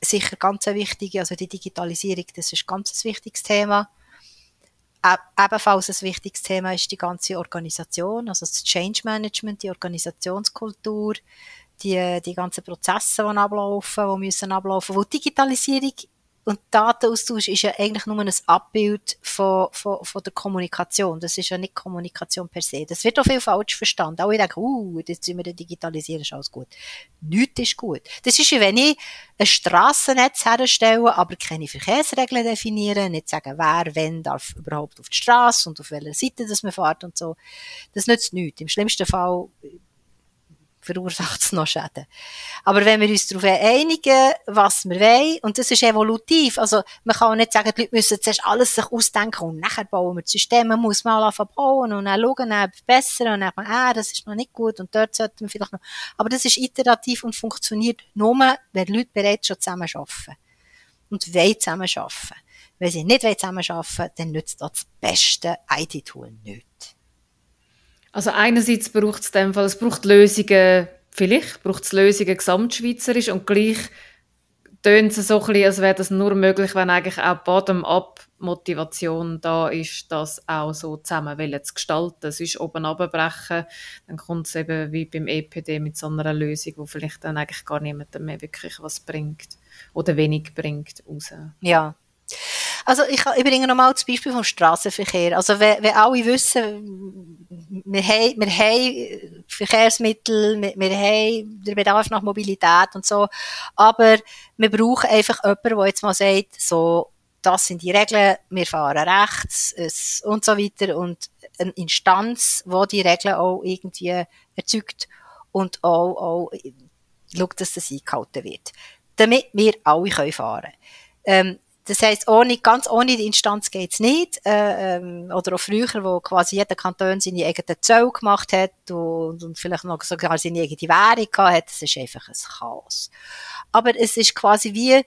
sicher 0.00 0.36
ganz 0.36 0.68
eine 0.68 0.78
wichtige, 0.78 1.18
also 1.18 1.34
die 1.34 1.48
Digitalisierung, 1.48 2.26
das 2.36 2.52
ist 2.52 2.68
ganz 2.68 2.92
ein 3.04 3.08
wichtiges 3.10 3.42
Thema. 3.42 3.90
Ebenfalls 5.02 5.88
ein 5.88 6.06
wichtiges 6.06 6.42
Thema 6.42 6.74
ist 6.74 6.90
die 6.90 6.96
ganze 6.96 7.38
Organisation, 7.38 8.28
also 8.28 8.44
das 8.44 8.62
Change 8.62 9.00
Management, 9.04 9.62
die 9.62 9.70
Organisationskultur, 9.70 11.14
die, 11.82 12.20
die 12.24 12.34
ganzen 12.34 12.62
Prozesse, 12.62 13.22
die 13.22 13.38
ablaufen, 13.38 14.14
die 14.14 14.26
müssen 14.26 14.52
ablaufen, 14.52 14.94
wo 14.94 15.02
Digitalisierung 15.02 15.94
und 16.44 16.58
Datenaustausch 16.70 17.48
ist 17.48 17.62
ja 17.62 17.72
eigentlich 17.78 18.06
nur 18.06 18.18
ein 18.18 18.30
Abbild 18.46 19.18
von, 19.20 19.68
von, 19.72 20.02
von 20.02 20.22
der 20.22 20.32
Kommunikation. 20.32 21.20
Das 21.20 21.36
ist 21.36 21.50
ja 21.50 21.58
nicht 21.58 21.74
Kommunikation 21.74 22.48
per 22.48 22.62
se. 22.62 22.86
Das 22.86 23.04
wird 23.04 23.18
auch 23.18 23.24
viel 23.24 23.40
falsch 23.42 23.76
verstanden. 23.76 24.22
Auch 24.22 24.30
ich 24.30 24.38
denke, 24.38 24.58
uh, 24.58 25.00
jetzt 25.06 25.24
sind 25.24 25.36
wir 25.36 25.52
digitalisieren, 25.52 26.22
ist 26.22 26.32
alles 26.32 26.50
gut. 26.50 26.68
Nichts 27.20 27.60
ist 27.60 27.76
gut. 27.76 28.00
Das 28.22 28.38
ist 28.38 28.50
wie 28.52 28.60
wenn 28.60 28.78
ich 28.78 28.96
ein 29.38 29.46
Strassennetz 29.46 30.46
herstelle, 30.46 31.14
aber 31.14 31.36
keine 31.36 31.68
Verkehrsregeln 31.68 32.44
definieren, 32.44 33.12
nicht 33.12 33.28
sagen, 33.28 33.58
wer, 33.58 33.94
wenn 33.94 34.22
darf 34.22 34.54
überhaupt 34.56 34.98
auf 34.98 35.10
die 35.10 35.16
Straße 35.18 35.68
und 35.68 35.78
auf 35.78 35.90
welcher 35.90 36.14
Seite 36.14 36.46
das 36.46 36.62
man 36.62 36.72
fährt 36.72 37.04
und 37.04 37.18
so. 37.18 37.36
Das 37.92 38.06
nützt 38.06 38.32
nichts. 38.32 38.62
Im 38.62 38.68
schlimmsten 38.68 39.06
Fall 39.06 39.48
verursacht 40.92 41.42
es 41.42 41.52
noch 41.52 41.66
Schäden. 41.66 42.06
Aber 42.64 42.84
wenn 42.84 43.00
wir 43.00 43.08
uns 43.08 43.26
darauf 43.26 43.44
einigen, 43.44 44.32
was 44.46 44.88
wir 44.88 45.00
wollen, 45.00 45.38
und 45.42 45.58
das 45.58 45.70
ist 45.70 45.82
evolutiv, 45.82 46.58
also 46.58 46.82
man 47.04 47.16
kann 47.16 47.32
auch 47.32 47.36
nicht 47.36 47.52
sagen, 47.52 47.70
die 47.76 47.82
Leute 47.82 47.94
müssen 47.94 48.20
zuerst 48.20 48.44
alles 48.44 48.74
sich 48.74 48.86
ausdenken 48.90 49.44
und 49.44 49.60
nachher 49.60 49.84
bauen 49.84 50.16
wir 50.16 50.22
das 50.22 50.32
System, 50.32 50.68
man 50.68 50.80
muss 50.80 51.04
mal 51.04 51.22
anfangen 51.22 51.50
bauen 51.54 51.92
und 51.92 52.04
dann 52.04 52.20
schauen, 52.20 52.50
dann 52.50 52.72
verbessern 52.72 53.34
und 53.34 53.40
dann 53.40 53.52
ah, 53.56 53.92
das 53.92 54.12
ist 54.12 54.26
noch 54.26 54.34
nicht 54.34 54.52
gut 54.52 54.80
und 54.80 54.94
dort 54.94 55.14
sollten 55.14 55.40
wir 55.40 55.48
vielleicht 55.48 55.72
noch, 55.72 55.80
aber 56.16 56.28
das 56.28 56.44
ist 56.44 56.56
iterativ 56.56 57.24
und 57.24 57.34
funktioniert 57.34 58.00
nur, 58.14 58.56
wenn 58.72 58.86
Leute 58.86 59.10
bereits 59.12 59.46
schon 59.46 59.60
zusammen 59.60 59.88
arbeiten. 59.94 60.36
Und 61.10 61.34
wollen 61.34 61.58
zusammen 61.58 61.88
arbeiten. 61.96 62.40
Wenn 62.78 62.90
sie 62.90 63.04
nicht 63.04 63.22
zusammen 63.22 63.64
arbeiten, 63.68 64.14
dann 64.16 64.30
nützt 64.30 64.60
das 64.60 64.86
beste 65.00 65.56
IT-Tool 65.68 66.30
nichts. 66.44 66.69
Also 68.12 68.30
einerseits 68.30 68.90
braucht 68.90 69.22
es 69.22 69.30
dem 69.30 69.54
Fall, 69.54 69.66
es 69.66 69.78
braucht 69.78 70.04
Lösungen, 70.04 70.88
vielleicht 71.10 71.62
braucht 71.62 71.84
es 71.84 71.92
Lösungen 71.92 72.36
gesamtschweizerisch 72.36 73.28
und 73.28 73.46
gleich 73.46 73.78
tönt 74.82 75.16
es 75.16 75.28
so 75.28 75.40
ein 75.40 75.46
bisschen, 75.46 75.64
als 75.64 75.80
wäre 75.80 75.94
das 75.94 76.10
nur 76.10 76.34
möglich, 76.34 76.74
wenn 76.74 76.90
eigentlich 76.90 77.18
auch 77.18 77.38
bottom-up 77.44 78.20
Motivation 78.38 79.40
da 79.40 79.68
ist, 79.68 80.10
das 80.10 80.42
auch 80.48 80.72
so 80.72 80.96
zusammen 80.96 81.36
zu 81.62 81.74
gestalten. 81.74 82.26
Es 82.26 82.40
ist 82.40 82.58
oben 82.58 82.86
abbrechen, 82.86 83.66
dann 84.06 84.16
kommt 84.16 84.46
es 84.46 84.54
eben 84.54 84.90
wie 84.92 85.04
beim 85.04 85.26
EPD 85.26 85.78
mit 85.78 85.96
so 85.96 86.06
einer 86.06 86.32
Lösung, 86.32 86.72
wo 86.76 86.86
vielleicht 86.86 87.22
dann 87.24 87.36
eigentlich 87.36 87.64
gar 87.66 87.80
niemandem 87.80 88.24
mehr 88.24 88.40
wirklich 88.40 88.80
was 88.80 89.00
bringt 89.00 89.48
oder 89.92 90.16
wenig 90.16 90.54
bringt 90.54 91.02
raus. 91.06 91.32
Ja, 91.60 91.94
also 92.90 93.04
ich, 93.04 93.24
ich 93.36 93.44
bringe 93.44 93.68
nochmal 93.68 93.92
das 93.92 94.04
Beispiel 94.04 94.32
vom 94.32 94.42
Straßenverkehr. 94.42 95.36
Also 95.36 95.60
wenn, 95.60 95.84
alle 95.94 96.24
wissen, 96.24 97.46
wir 97.84 98.02
haben, 98.02 98.40
wir 98.40 98.50
haben 98.50 99.44
Verkehrsmittel, 99.46 100.60
wir, 100.60 100.74
wir 100.74 100.96
haben 100.96 101.62
den 101.62 101.76
Bedarf 101.76 102.10
nach 102.10 102.20
Mobilität 102.20 102.88
und 102.94 103.06
so, 103.06 103.28
aber 103.76 104.16
wir 104.56 104.70
brauchen 104.72 105.08
einfach 105.08 105.38
jemanden, 105.44 105.76
der 105.78 105.86
jetzt 105.86 106.02
mal 106.02 106.14
sagt, 106.14 106.60
so, 106.60 107.12
das 107.42 107.68
sind 107.68 107.80
die 107.80 107.92
Regeln, 107.92 108.38
wir 108.50 108.66
fahren 108.66 109.08
rechts 109.08 109.72
es, 109.76 110.20
und 110.24 110.44
so 110.44 110.58
weiter 110.58 110.96
und 110.96 111.30
eine 111.60 111.70
Instanz, 111.76 112.64
die 112.66 112.86
die 112.88 113.02
Regeln 113.02 113.36
auch 113.36 113.62
irgendwie 113.62 114.24
erzeugt 114.56 115.08
und 115.52 115.78
auch, 115.84 116.16
auch 116.16 116.50
schaut, 117.32 117.60
dass 117.60 117.74
das 117.74 117.92
eingehalten 117.92 118.42
wird. 118.42 118.72
Damit 119.14 119.46
wir 119.52 119.74
alle 119.84 120.10
können 120.10 120.32
fahren 120.32 120.62
können. 120.62 120.74
Ähm, 121.24 121.58
das 121.84 122.02
heisst, 122.02 122.28
ohne, 122.28 122.58
ganz 122.58 122.88
ohne 122.88 123.16
die 123.16 123.26
Instanz 123.26 123.70
geht's 123.70 124.00
nicht. 124.00 124.40
Äh, 124.44 124.96
ähm, 124.96 125.32
oder 125.34 125.54
auch 125.54 125.60
früher, 125.60 125.88
wo 126.04 126.20
quasi 126.20 126.56
jeder 126.56 126.74
Kanton 126.74 127.20
seine 127.20 127.46
eigene 127.46 127.80
Zoll 127.80 128.10
gemacht 128.12 128.52
hat 128.52 128.90
und, 128.90 129.42
und 129.42 129.58
vielleicht 129.58 129.84
noch 129.84 130.02
sogar 130.02 130.36
seine 130.38 130.62
eigene 130.62 130.88
Währung 130.88 131.26
gehabt 131.30 131.56
hat. 131.56 131.66
Das 131.66 131.82
ist 131.82 131.96
einfach 131.96 132.28
ein 132.28 132.34
Chaos. 132.58 133.10
Aber 133.72 133.98
es 133.98 134.16
ist 134.16 134.34
quasi 134.34 134.74
wie, 134.74 135.04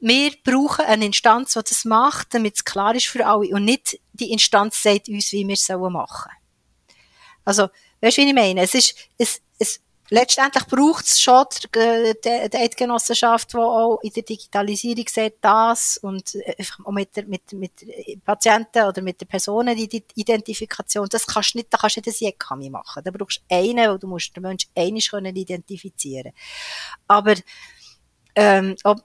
wir 0.00 0.32
brauchen 0.44 0.84
eine 0.84 1.06
Instanz, 1.06 1.54
die 1.54 1.60
das 1.60 1.84
macht, 1.84 2.34
damit 2.34 2.56
es 2.56 2.64
klar 2.64 2.94
ist 2.94 3.06
für 3.06 3.24
alle. 3.26 3.48
Und 3.54 3.64
nicht 3.64 3.98
die 4.12 4.32
Instanz 4.32 4.82
sagt 4.82 5.08
uns, 5.08 5.32
wie 5.32 5.46
wir 5.46 5.54
es 5.54 5.68
machen 5.68 5.90
sollen. 5.90 6.36
Also, 7.44 7.68
weißt 8.00 8.18
du, 8.18 8.22
wie 8.22 8.28
ich 8.28 8.34
meine? 8.34 8.62
Es 8.62 8.74
ist, 8.74 8.96
es, 9.18 9.40
letztendlich 10.12 10.66
braucht 10.66 11.06
es 11.06 11.20
schon 11.20 11.46
die, 11.74 12.14
die, 12.22 12.56
Eidgenossenschaft, 12.56 13.52
die 13.52 13.56
auch 13.56 13.98
in 14.02 14.12
der 14.12 14.22
Digitalisierung 14.22 15.06
sieht, 15.08 15.36
das 15.40 15.96
und 15.96 16.34
äh, 16.34 16.54
auch 16.84 16.92
mit, 16.92 17.16
der, 17.16 17.24
mit, 17.24 17.52
mit 17.54 17.72
Patienten 18.24 18.84
oder 18.84 19.00
mit 19.00 19.20
den 19.20 19.28
Personen 19.28 19.74
die 19.74 20.04
Identifikation, 20.14 21.08
das 21.10 21.26
kannst 21.26 21.54
du 21.54 21.58
nicht, 21.58 21.72
da 21.72 21.78
kannst 21.78 21.96
du 21.96 22.00
nicht 22.00 22.08
ein 22.08 22.26
Jekami 22.26 22.68
machen. 22.68 23.02
Da 23.02 23.10
brauchst 23.10 23.38
du 23.48 23.56
einen, 23.56 23.90
wo 23.90 23.96
du 23.96 24.06
musst 24.06 24.36
den 24.36 24.42
Menschen 24.42 24.70
einisch 24.76 25.10
können 25.10 25.34
identifizieren. 25.34 26.32
Aber 27.08 27.34
ähm, 28.34 28.76
ob, 28.84 28.98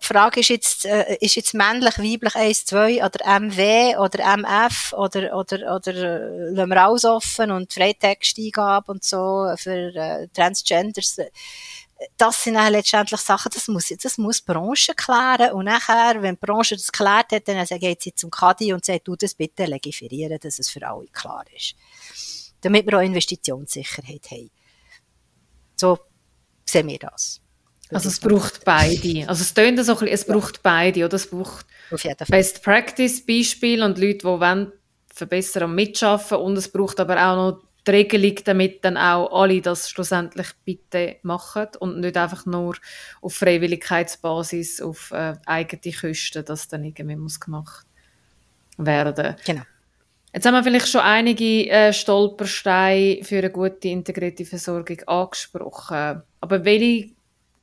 Frage 0.00 0.40
ist 0.40 0.48
jetzt, 0.48 0.84
äh, 0.86 1.16
ist 1.20 1.36
jetzt 1.36 1.54
männlich, 1.54 1.98
weiblich 1.98 2.34
1, 2.34 2.66
2 2.66 3.04
oder 3.04 3.40
MW 3.40 3.96
oder 3.96 4.36
MF 4.36 4.92
oder, 4.92 5.36
oder, 5.36 5.74
oder 5.76 5.94
äh, 5.94 6.50
lassen 6.50 6.70
wir 6.70 6.82
alles 6.82 7.04
offen 7.04 7.50
und 7.50 7.72
Freitexteingabe 7.72 8.92
und 8.92 9.04
so 9.04 9.52
für 9.56 9.94
äh, 9.94 10.28
Transgenders. 10.28 11.18
Das 12.16 12.44
sind 12.44 12.54
dann 12.54 12.72
letztendlich 12.72 13.20
Sachen, 13.20 13.50
das 13.52 13.68
muss, 13.68 13.88
das 13.88 14.18
muss 14.18 14.44
die 14.44 14.52
Branche 14.52 14.94
klären. 14.94 15.52
Und 15.52 15.64
nachher, 15.64 16.22
wenn 16.22 16.36
die 16.36 16.46
Branche 16.46 16.76
das 16.76 16.92
geklärt 16.92 17.32
hat, 17.32 17.48
dann 17.48 17.64
geht 17.66 18.02
sie 18.02 18.14
zum 18.14 18.30
Kadi 18.30 18.72
und 18.72 18.84
sagt, 18.84 19.08
du 19.08 19.16
das 19.16 19.34
bitte 19.34 19.64
legiferieren, 19.64 20.38
dass 20.40 20.58
es 20.58 20.70
für 20.70 20.86
alle 20.86 21.06
klar 21.08 21.44
ist. 21.54 21.74
Damit 22.60 22.86
wir 22.86 22.98
auch 22.98 23.02
Investitionssicherheit 23.02 24.30
haben. 24.30 24.50
So 25.76 25.98
sehen 26.64 26.88
wir 26.88 26.98
das. 26.98 27.40
Also 27.90 28.08
es 28.08 28.20
braucht 28.20 28.64
beide. 28.64 29.28
Also 29.28 29.42
es 29.42 29.54
tönt 29.54 29.84
so 29.84 29.92
ein 29.92 29.98
bisschen, 29.98 30.08
es 30.08 30.26
braucht 30.26 30.62
beide, 30.62 31.04
oder? 31.04 31.14
Es 31.14 31.28
braucht 31.28 31.66
Best 32.28 32.62
Practice 32.62 33.24
Beispiel 33.24 33.82
und 33.82 33.98
Leute, 33.98 34.18
die 34.18 34.24
wollen 34.24 34.72
verbessern 35.14 35.64
und 35.64 35.74
mitschaffen 35.74 36.38
und 36.38 36.56
es 36.56 36.68
braucht 36.70 37.00
aber 37.00 37.14
auch 37.16 37.36
noch 37.36 37.62
die 37.86 37.90
Regelung, 37.92 38.36
damit 38.44 38.84
dann 38.84 38.96
auch 38.96 39.32
alle 39.32 39.60
das 39.60 39.88
schlussendlich 39.88 40.48
bitte 40.64 41.16
machen 41.22 41.68
und 41.80 42.00
nicht 42.00 42.16
einfach 42.16 42.44
nur 42.44 42.76
auf 43.22 43.34
Freiwilligkeitsbasis, 43.34 44.82
auf 44.82 45.10
äh, 45.10 45.34
eigene 45.46 45.94
Kosten, 45.94 46.44
das 46.44 46.68
dann 46.68 46.84
irgendwie 46.84 47.16
muss 47.16 47.40
gemacht 47.40 47.86
werden. 48.76 49.36
Genau. 49.44 49.62
Jetzt 50.32 50.44
haben 50.44 50.54
wir 50.54 50.62
vielleicht 50.62 50.88
schon 50.88 51.00
einige 51.00 51.70
äh, 51.70 51.92
Stolpersteine 51.92 53.24
für 53.24 53.38
eine 53.38 53.50
gute 53.50 53.88
integrierte 53.88 54.44
Versorgung 54.44 55.00
angesprochen. 55.06 56.22
Aber 56.40 56.64
welche 56.64 57.10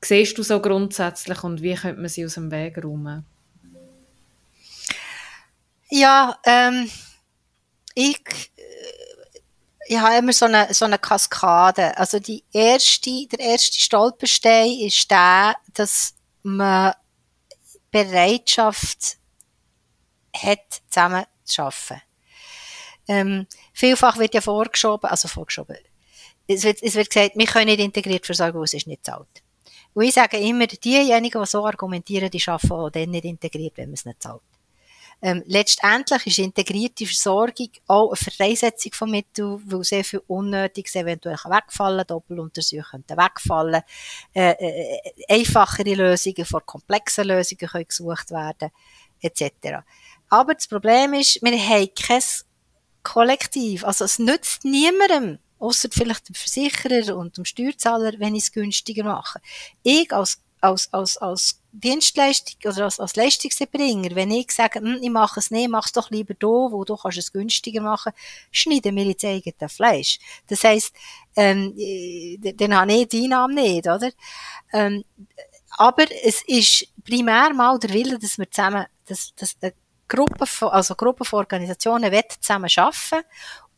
siehst 0.06 0.38
du 0.38 0.43
so 0.43 0.60
grundsätzlich 0.62 1.43
und 1.43 1.62
wie 1.62 1.76
könnte 1.76 1.99
man 1.99 2.10
sie 2.10 2.26
aus 2.26 2.36
dem 2.36 2.51
Weg 2.51 2.84
räumen? 2.84 3.26
Ja, 5.89 6.38
ähm, 6.45 6.89
ich, 7.93 8.20
äh, 8.58 9.39
ich 9.88 9.97
habe 9.97 10.18
immer 10.18 10.34
so 10.34 10.45
eine, 10.45 10.74
so 10.74 10.86
eine 10.86 10.97
Kaskade. 10.97 11.97
Also 11.97 12.20
die 12.20 12.43
erste, 12.51 13.28
der 13.28 13.39
erste 13.39 13.80
Stolperstein 13.80 14.72
ist 14.80 15.10
der, 15.10 15.56
dass 15.74 16.16
man 16.43 16.93
Bereitschaft 17.91 19.18
hat, 20.36 20.82
zusammen 20.89 21.26
zu 21.43 21.62
arbeiten. 21.62 22.01
Ähm, 23.08 23.47
vielfach 23.74 24.18
wird 24.18 24.34
ja 24.34 24.41
vorgeschoben, 24.41 25.10
also 25.10 25.28
vorgeschoben, 25.28 25.78
es 26.47 26.64
wird, 26.64 26.82
es 26.84 26.95
wird 26.95 27.10
gesagt, 27.10 27.32
wir 27.36 27.45
können 27.45 27.68
nicht 27.68 27.80
integriert 27.80 28.26
versorgen, 28.26 28.62
es 28.64 28.74
ist 28.74 28.88
nicht 28.88 29.06
zahlt. 29.06 29.45
Und 29.96 30.04
ich 30.04 30.14
sage 30.14 30.38
immer, 30.38 30.68
diejenigen, 30.68 31.41
die 31.41 31.48
so 31.48 31.66
argumentieren, 31.66 32.30
die 32.30 32.43
arbeiten 32.46 32.72
auch 32.74 32.89
dann 32.89 33.10
nicht 33.10 33.26
integriert, 33.26 33.78
wenn 33.78 33.89
man 33.89 33.93
es 33.93 34.06
nicht 34.06 34.22
zahlt. 34.22 34.41
Ähm, 35.22 35.41
letztendlich 35.48 36.28
ist 36.28 36.39
integrierte 36.39 37.06
Versorgung 37.06 37.70
auch 37.88 38.10
eine 38.10 38.32
Freisetzung 38.32 38.91
von 38.91 39.10
Mitteln, 39.10 39.62
weil 39.66 39.84
sehr 39.86 40.04
viel 40.04 40.22
Unnötiges 40.28 40.96
eventuell 40.96 41.38
wegfallen 41.38 42.06
Doppeluntersuchungen 42.06 43.06
könnten 43.08 43.18
wegfallen, 43.18 43.82
äh, 44.34 44.52
äh, 44.52 45.00
einfachere 45.30 45.96
Lösungen 45.96 46.46
vor 46.46 46.66
komplexen 46.66 47.28
Lösungen 47.28 47.70
können 47.70 47.88
gesucht 47.88 48.32
werden, 48.32 48.72
etc. 49.22 49.78
Aber 50.30 50.54
das 50.54 50.68
Problem 50.68 51.14
ist, 51.14 51.41
wir 51.41 51.58
haben 51.58 51.89
kein 51.96 52.22
Kollektiv. 53.02 53.86
Also 53.86 54.04
es 54.04 54.20
nützt 54.20 54.66
niemandem, 54.66 55.39
außer 55.60 55.89
vielleicht 55.91 56.30
dem 56.30 56.36
Versicherer 56.36 57.16
und 57.16 57.38
dem 57.38 57.45
Steuerzahler, 57.45 58.14
wenn 58.20 58.36
ich 58.36 58.43
es 58.43 58.51
günstiger 58.51 59.03
mache. 59.03 59.39
Ich 59.84 60.12
als 60.12 60.41
als, 60.66 60.91
als, 60.93 61.18
als 61.18 61.62
Dienstleistung 61.72 62.56
oder 62.72 62.86
als, 62.86 62.99
als 62.99 63.16
Leistungserbringer, 63.16 64.16
wenn 64.16 64.32
ich 64.32 64.51
sage, 64.51 64.80
hm, 64.80 64.99
ich 65.01 65.10
mache 65.10 65.39
es 65.39 65.51
nicht, 65.51 65.70
mach 65.70 65.86
es 65.86 65.91
doch 65.91 66.10
lieber 66.10 66.34
da, 66.34 66.47
wo 66.47 66.84
du 66.84 66.95
kannst 66.95 67.18
es 67.18 67.32
günstiger 67.32 67.82
machen, 67.82 68.14
schneiden 68.51 68.95
wir 68.95 69.03
jetzt 69.03 69.26
eigene 69.26 69.70
Fleisch. 69.70 70.20
Das 70.47 70.64
heisst, 70.64 70.95
ähm, 71.36 71.76
dann 72.41 72.76
habe 72.76 72.93
ich 72.93 73.08
die 73.10 73.26
Einnahmen 73.26 73.56
nicht, 73.56 73.88
oder? 73.88 74.12
Ähm, 74.74 75.03
aber 75.78 76.06
es 76.24 76.41
ist 76.47 76.88
primär 77.03 77.53
mal 77.53 77.78
der 77.78 77.91
Wille, 77.91 78.18
dass 78.18 78.38
wir 78.38 78.49
zusammen, 78.49 78.86
dass, 79.06 79.36
dass 79.36 79.56
eine 79.62 79.74
Gruppe 80.08 80.45
von, 80.45 80.70
also 80.70 80.95
Gruppen 80.95 81.26
von 81.26 81.39
Organisationen 81.39 82.12
zusammen 82.39 82.70
arbeiten. 82.76 83.28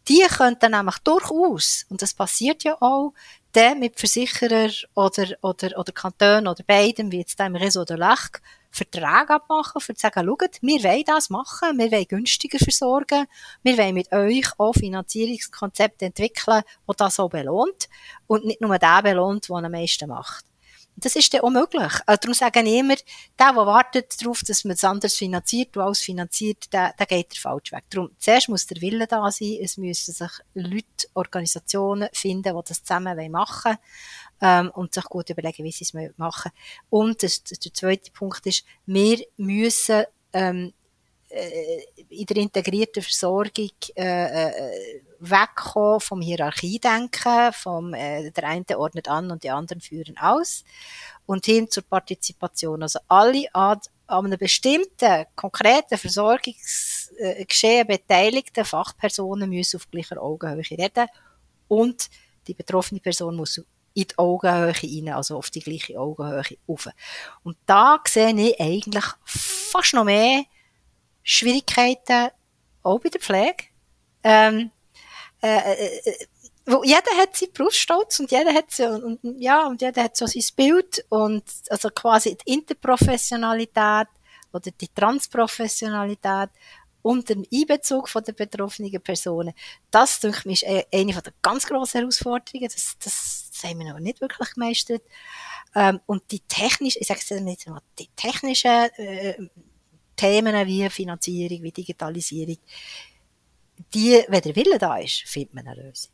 Die 0.08 0.22
könnten 0.22 0.72
nämlich 0.72 0.98
durchaus, 1.00 1.86
und 1.90 2.02
das 2.02 2.14
passiert 2.14 2.64
ja 2.64 2.78
auch, 2.80 3.14
dann 3.52 3.80
mit 3.80 4.00
Versicherer 4.00 4.72
oder, 4.96 5.28
oder, 5.42 5.78
oder 5.78 5.92
Kanton 5.92 6.48
oder 6.48 6.64
beiden, 6.64 7.12
wie 7.12 7.20
jetzt 7.20 7.40
im 7.40 7.56
Réseau 7.56 7.84
de 7.84 7.98
Lac, 7.98 8.42
Verträge 8.72 9.30
abmachen, 9.34 9.82
für 9.82 9.96
zu 9.96 10.02
sagen, 10.02 10.26
schaut, 10.28 10.60
wir 10.62 10.84
wollen 10.84 11.04
das 11.06 11.30
machen, 11.30 11.78
wir 11.78 11.92
wollen 11.92 12.08
günstiger 12.08 12.60
versorgen, 12.60 13.26
wir 13.64 13.78
wollen 13.78 13.96
mit 13.96 14.12
euch 14.12 14.48
auch 14.58 14.74
Finanzierungskonzepte 14.74 16.06
entwickeln, 16.06 16.62
die 16.88 16.96
das 16.96 17.20
auch 17.20 17.30
belohnt 17.30 17.90
und 18.28 18.46
nicht 18.46 18.62
nur 18.62 18.78
der 18.78 19.02
belohnt, 19.02 19.50
der 19.50 19.56
am 19.56 19.72
meisten 19.72 20.10
macht. 20.10 20.47
Das 21.00 21.16
ist 21.16 21.32
dann 21.32 21.42
auch 21.42 21.52
möglich. 21.52 21.94
Also 22.08 22.20
darum 22.22 22.34
sagen 22.34 22.66
immer, 22.66 22.96
der, 23.40 23.54
der 23.54 23.56
wartet 23.56 24.20
darauf, 24.20 24.42
dass 24.42 24.64
man 24.64 24.74
es 24.74 24.84
anders 24.84 25.14
finanziert, 25.14 25.76
du 25.76 25.82
alles 25.82 26.02
finanziert, 26.02 26.74
der, 26.74 26.94
der 26.98 27.06
geht 27.06 27.34
der 27.34 27.40
falsch 27.40 27.72
weg. 27.72 27.84
Darum, 27.92 28.10
zuerst 28.18 28.50
muss 28.50 28.66
der 28.66 28.82
Wille 28.82 29.06
da 29.06 29.30
sein, 29.30 29.60
es 29.62 29.78
müssen 29.78 30.14
sich 30.14 30.32
Leute, 30.56 31.08
Organisationen 31.14 32.10
finden, 32.14 32.56
die 32.56 32.62
das 32.68 32.84
zusammen 32.84 33.32
machen 33.32 33.78
wollen 34.40 34.66
ähm, 34.68 34.72
und 34.72 34.96
sich 34.96 35.04
gut 35.04 35.30
überlegen, 35.30 35.64
wie 35.64 35.72
sie 35.72 35.84
es 35.84 35.94
machen 36.18 36.52
Und 36.90 37.22
das, 37.22 37.44
der 37.44 37.74
zweite 37.74 38.12
Punkt 38.12 38.48
ist, 38.48 38.66
wir 38.88 39.24
müssen 39.38 40.04
ähm, 40.34 40.68
äh, 40.68 40.77
in 41.30 42.26
der 42.26 42.38
integrierten 42.38 43.04
Versorgung 43.04 43.72
äh, 43.96 44.48
äh, 44.48 45.02
wegkommen 45.20 46.00
vom 46.00 46.22
Hierarchiedenken, 46.22 47.52
vom 47.52 47.94
äh, 47.94 48.32
der 48.32 48.46
eine 48.46 48.78
ordnet 48.78 49.10
an 49.10 49.32
und 49.32 49.44
die 49.44 49.50
anderen 49.50 49.82
führen 49.82 50.18
aus 50.18 50.64
und 51.26 51.46
hin 51.46 51.70
zur 51.70 51.84
Partizipation. 51.84 52.82
Also 52.82 53.00
alle 53.10 53.44
an, 53.54 53.80
an 54.08 54.26
einem 54.26 54.38
bestimmten 54.38 55.26
konkreten 55.36 55.98
Versorgungsgeschehen 55.98 57.88
beteiligten 57.88 58.64
Fachpersonen 58.64 59.50
müssen 59.50 59.78
auf 59.78 59.92
gleicher 59.92 60.22
Augenhöhe 60.22 60.64
reden 60.72 61.08
und 61.68 62.10
die 62.48 62.54
betroffene 62.54 63.02
Person 63.02 63.36
muss 63.36 63.58
in 63.58 63.66
die 64.08 64.18
Augenhöhe 64.18 64.74
rein, 64.82 65.10
also 65.10 65.38
auf 65.38 65.50
die 65.50 65.60
gleiche 65.60 66.00
Augenhöhe 66.00 66.44
rauf. 66.70 66.88
Und 67.44 67.58
da 67.66 68.00
sehe 68.08 68.34
ich 68.34 68.62
eigentlich 68.62 69.06
fast 69.26 69.94
noch 69.94 70.06
mehr 70.06 70.46
Schwierigkeiten, 71.30 72.30
auch 72.84 73.00
bei 73.00 73.10
der 73.10 73.20
Pflege. 73.20 73.66
Ähm, 74.24 74.72
äh, 75.42 75.74
äh, 75.74 76.00
äh 76.06 76.26
wo 76.70 76.84
jeder 76.84 77.12
hat 77.18 77.36
seinen 77.36 77.54
Berufsstolz 77.54 78.20
und 78.20 78.30
jeder 78.30 78.54
hat 78.54 78.72
so, 78.72 78.86
und, 78.86 79.20
ja, 79.40 79.68
und 79.68 79.82
jeder 79.82 80.04
hat 80.04 80.18
so 80.18 80.26
sein 80.26 80.44
Bild 80.56 81.06
und, 81.10 81.44
also 81.70 81.90
quasi 81.90 82.38
die 82.38 82.54
Interprofessionalität 82.54 84.08
oder 84.52 84.72
die 84.72 84.88
Transprofessionalität 84.90 86.50
und 87.02 87.30
den 87.30 87.48
Einbezug 87.54 88.10
von 88.10 88.24
der 88.24 88.34
betroffenen 88.34 89.02
Personen. 89.02 89.54
Das, 89.92 90.20
denke 90.20 90.50
ich, 90.50 90.64
ist 90.64 90.88
eine 90.94 91.14
von 91.14 91.24
der 91.24 91.34
ganz 91.42 91.66
grossen 91.66 92.00
Herausforderungen. 92.00 92.70
Das, 92.70 92.98
das, 93.02 93.50
das 93.50 93.64
haben 93.64 93.80
wir 93.80 93.94
noch 93.94 94.00
nicht 94.00 94.20
wirklich 94.20 94.54
gemeistert. 94.54 95.04
Ähm, 95.74 96.02
und 96.06 96.24
die 96.32 96.42
technischen, 96.42 97.02
ich 97.02 97.08
sage 97.08 97.22
es 97.22 97.30
nicht 97.42 97.66
die 97.98 98.10
technischen 98.18 98.90
äh, 98.98 99.38
Themen 100.18 100.68
wie 100.68 100.90
Finanzierung, 100.90 101.64
wie 101.64 101.72
Digitalisierung, 101.72 102.58
die, 103.94 104.24
wenn 104.28 104.42
der 104.42 104.56
Wille 104.56 104.78
da 104.78 104.98
ist, 104.98 105.22
findet 105.26 105.54
man 105.54 105.68
eine 105.68 105.84
Lösung. 105.84 106.12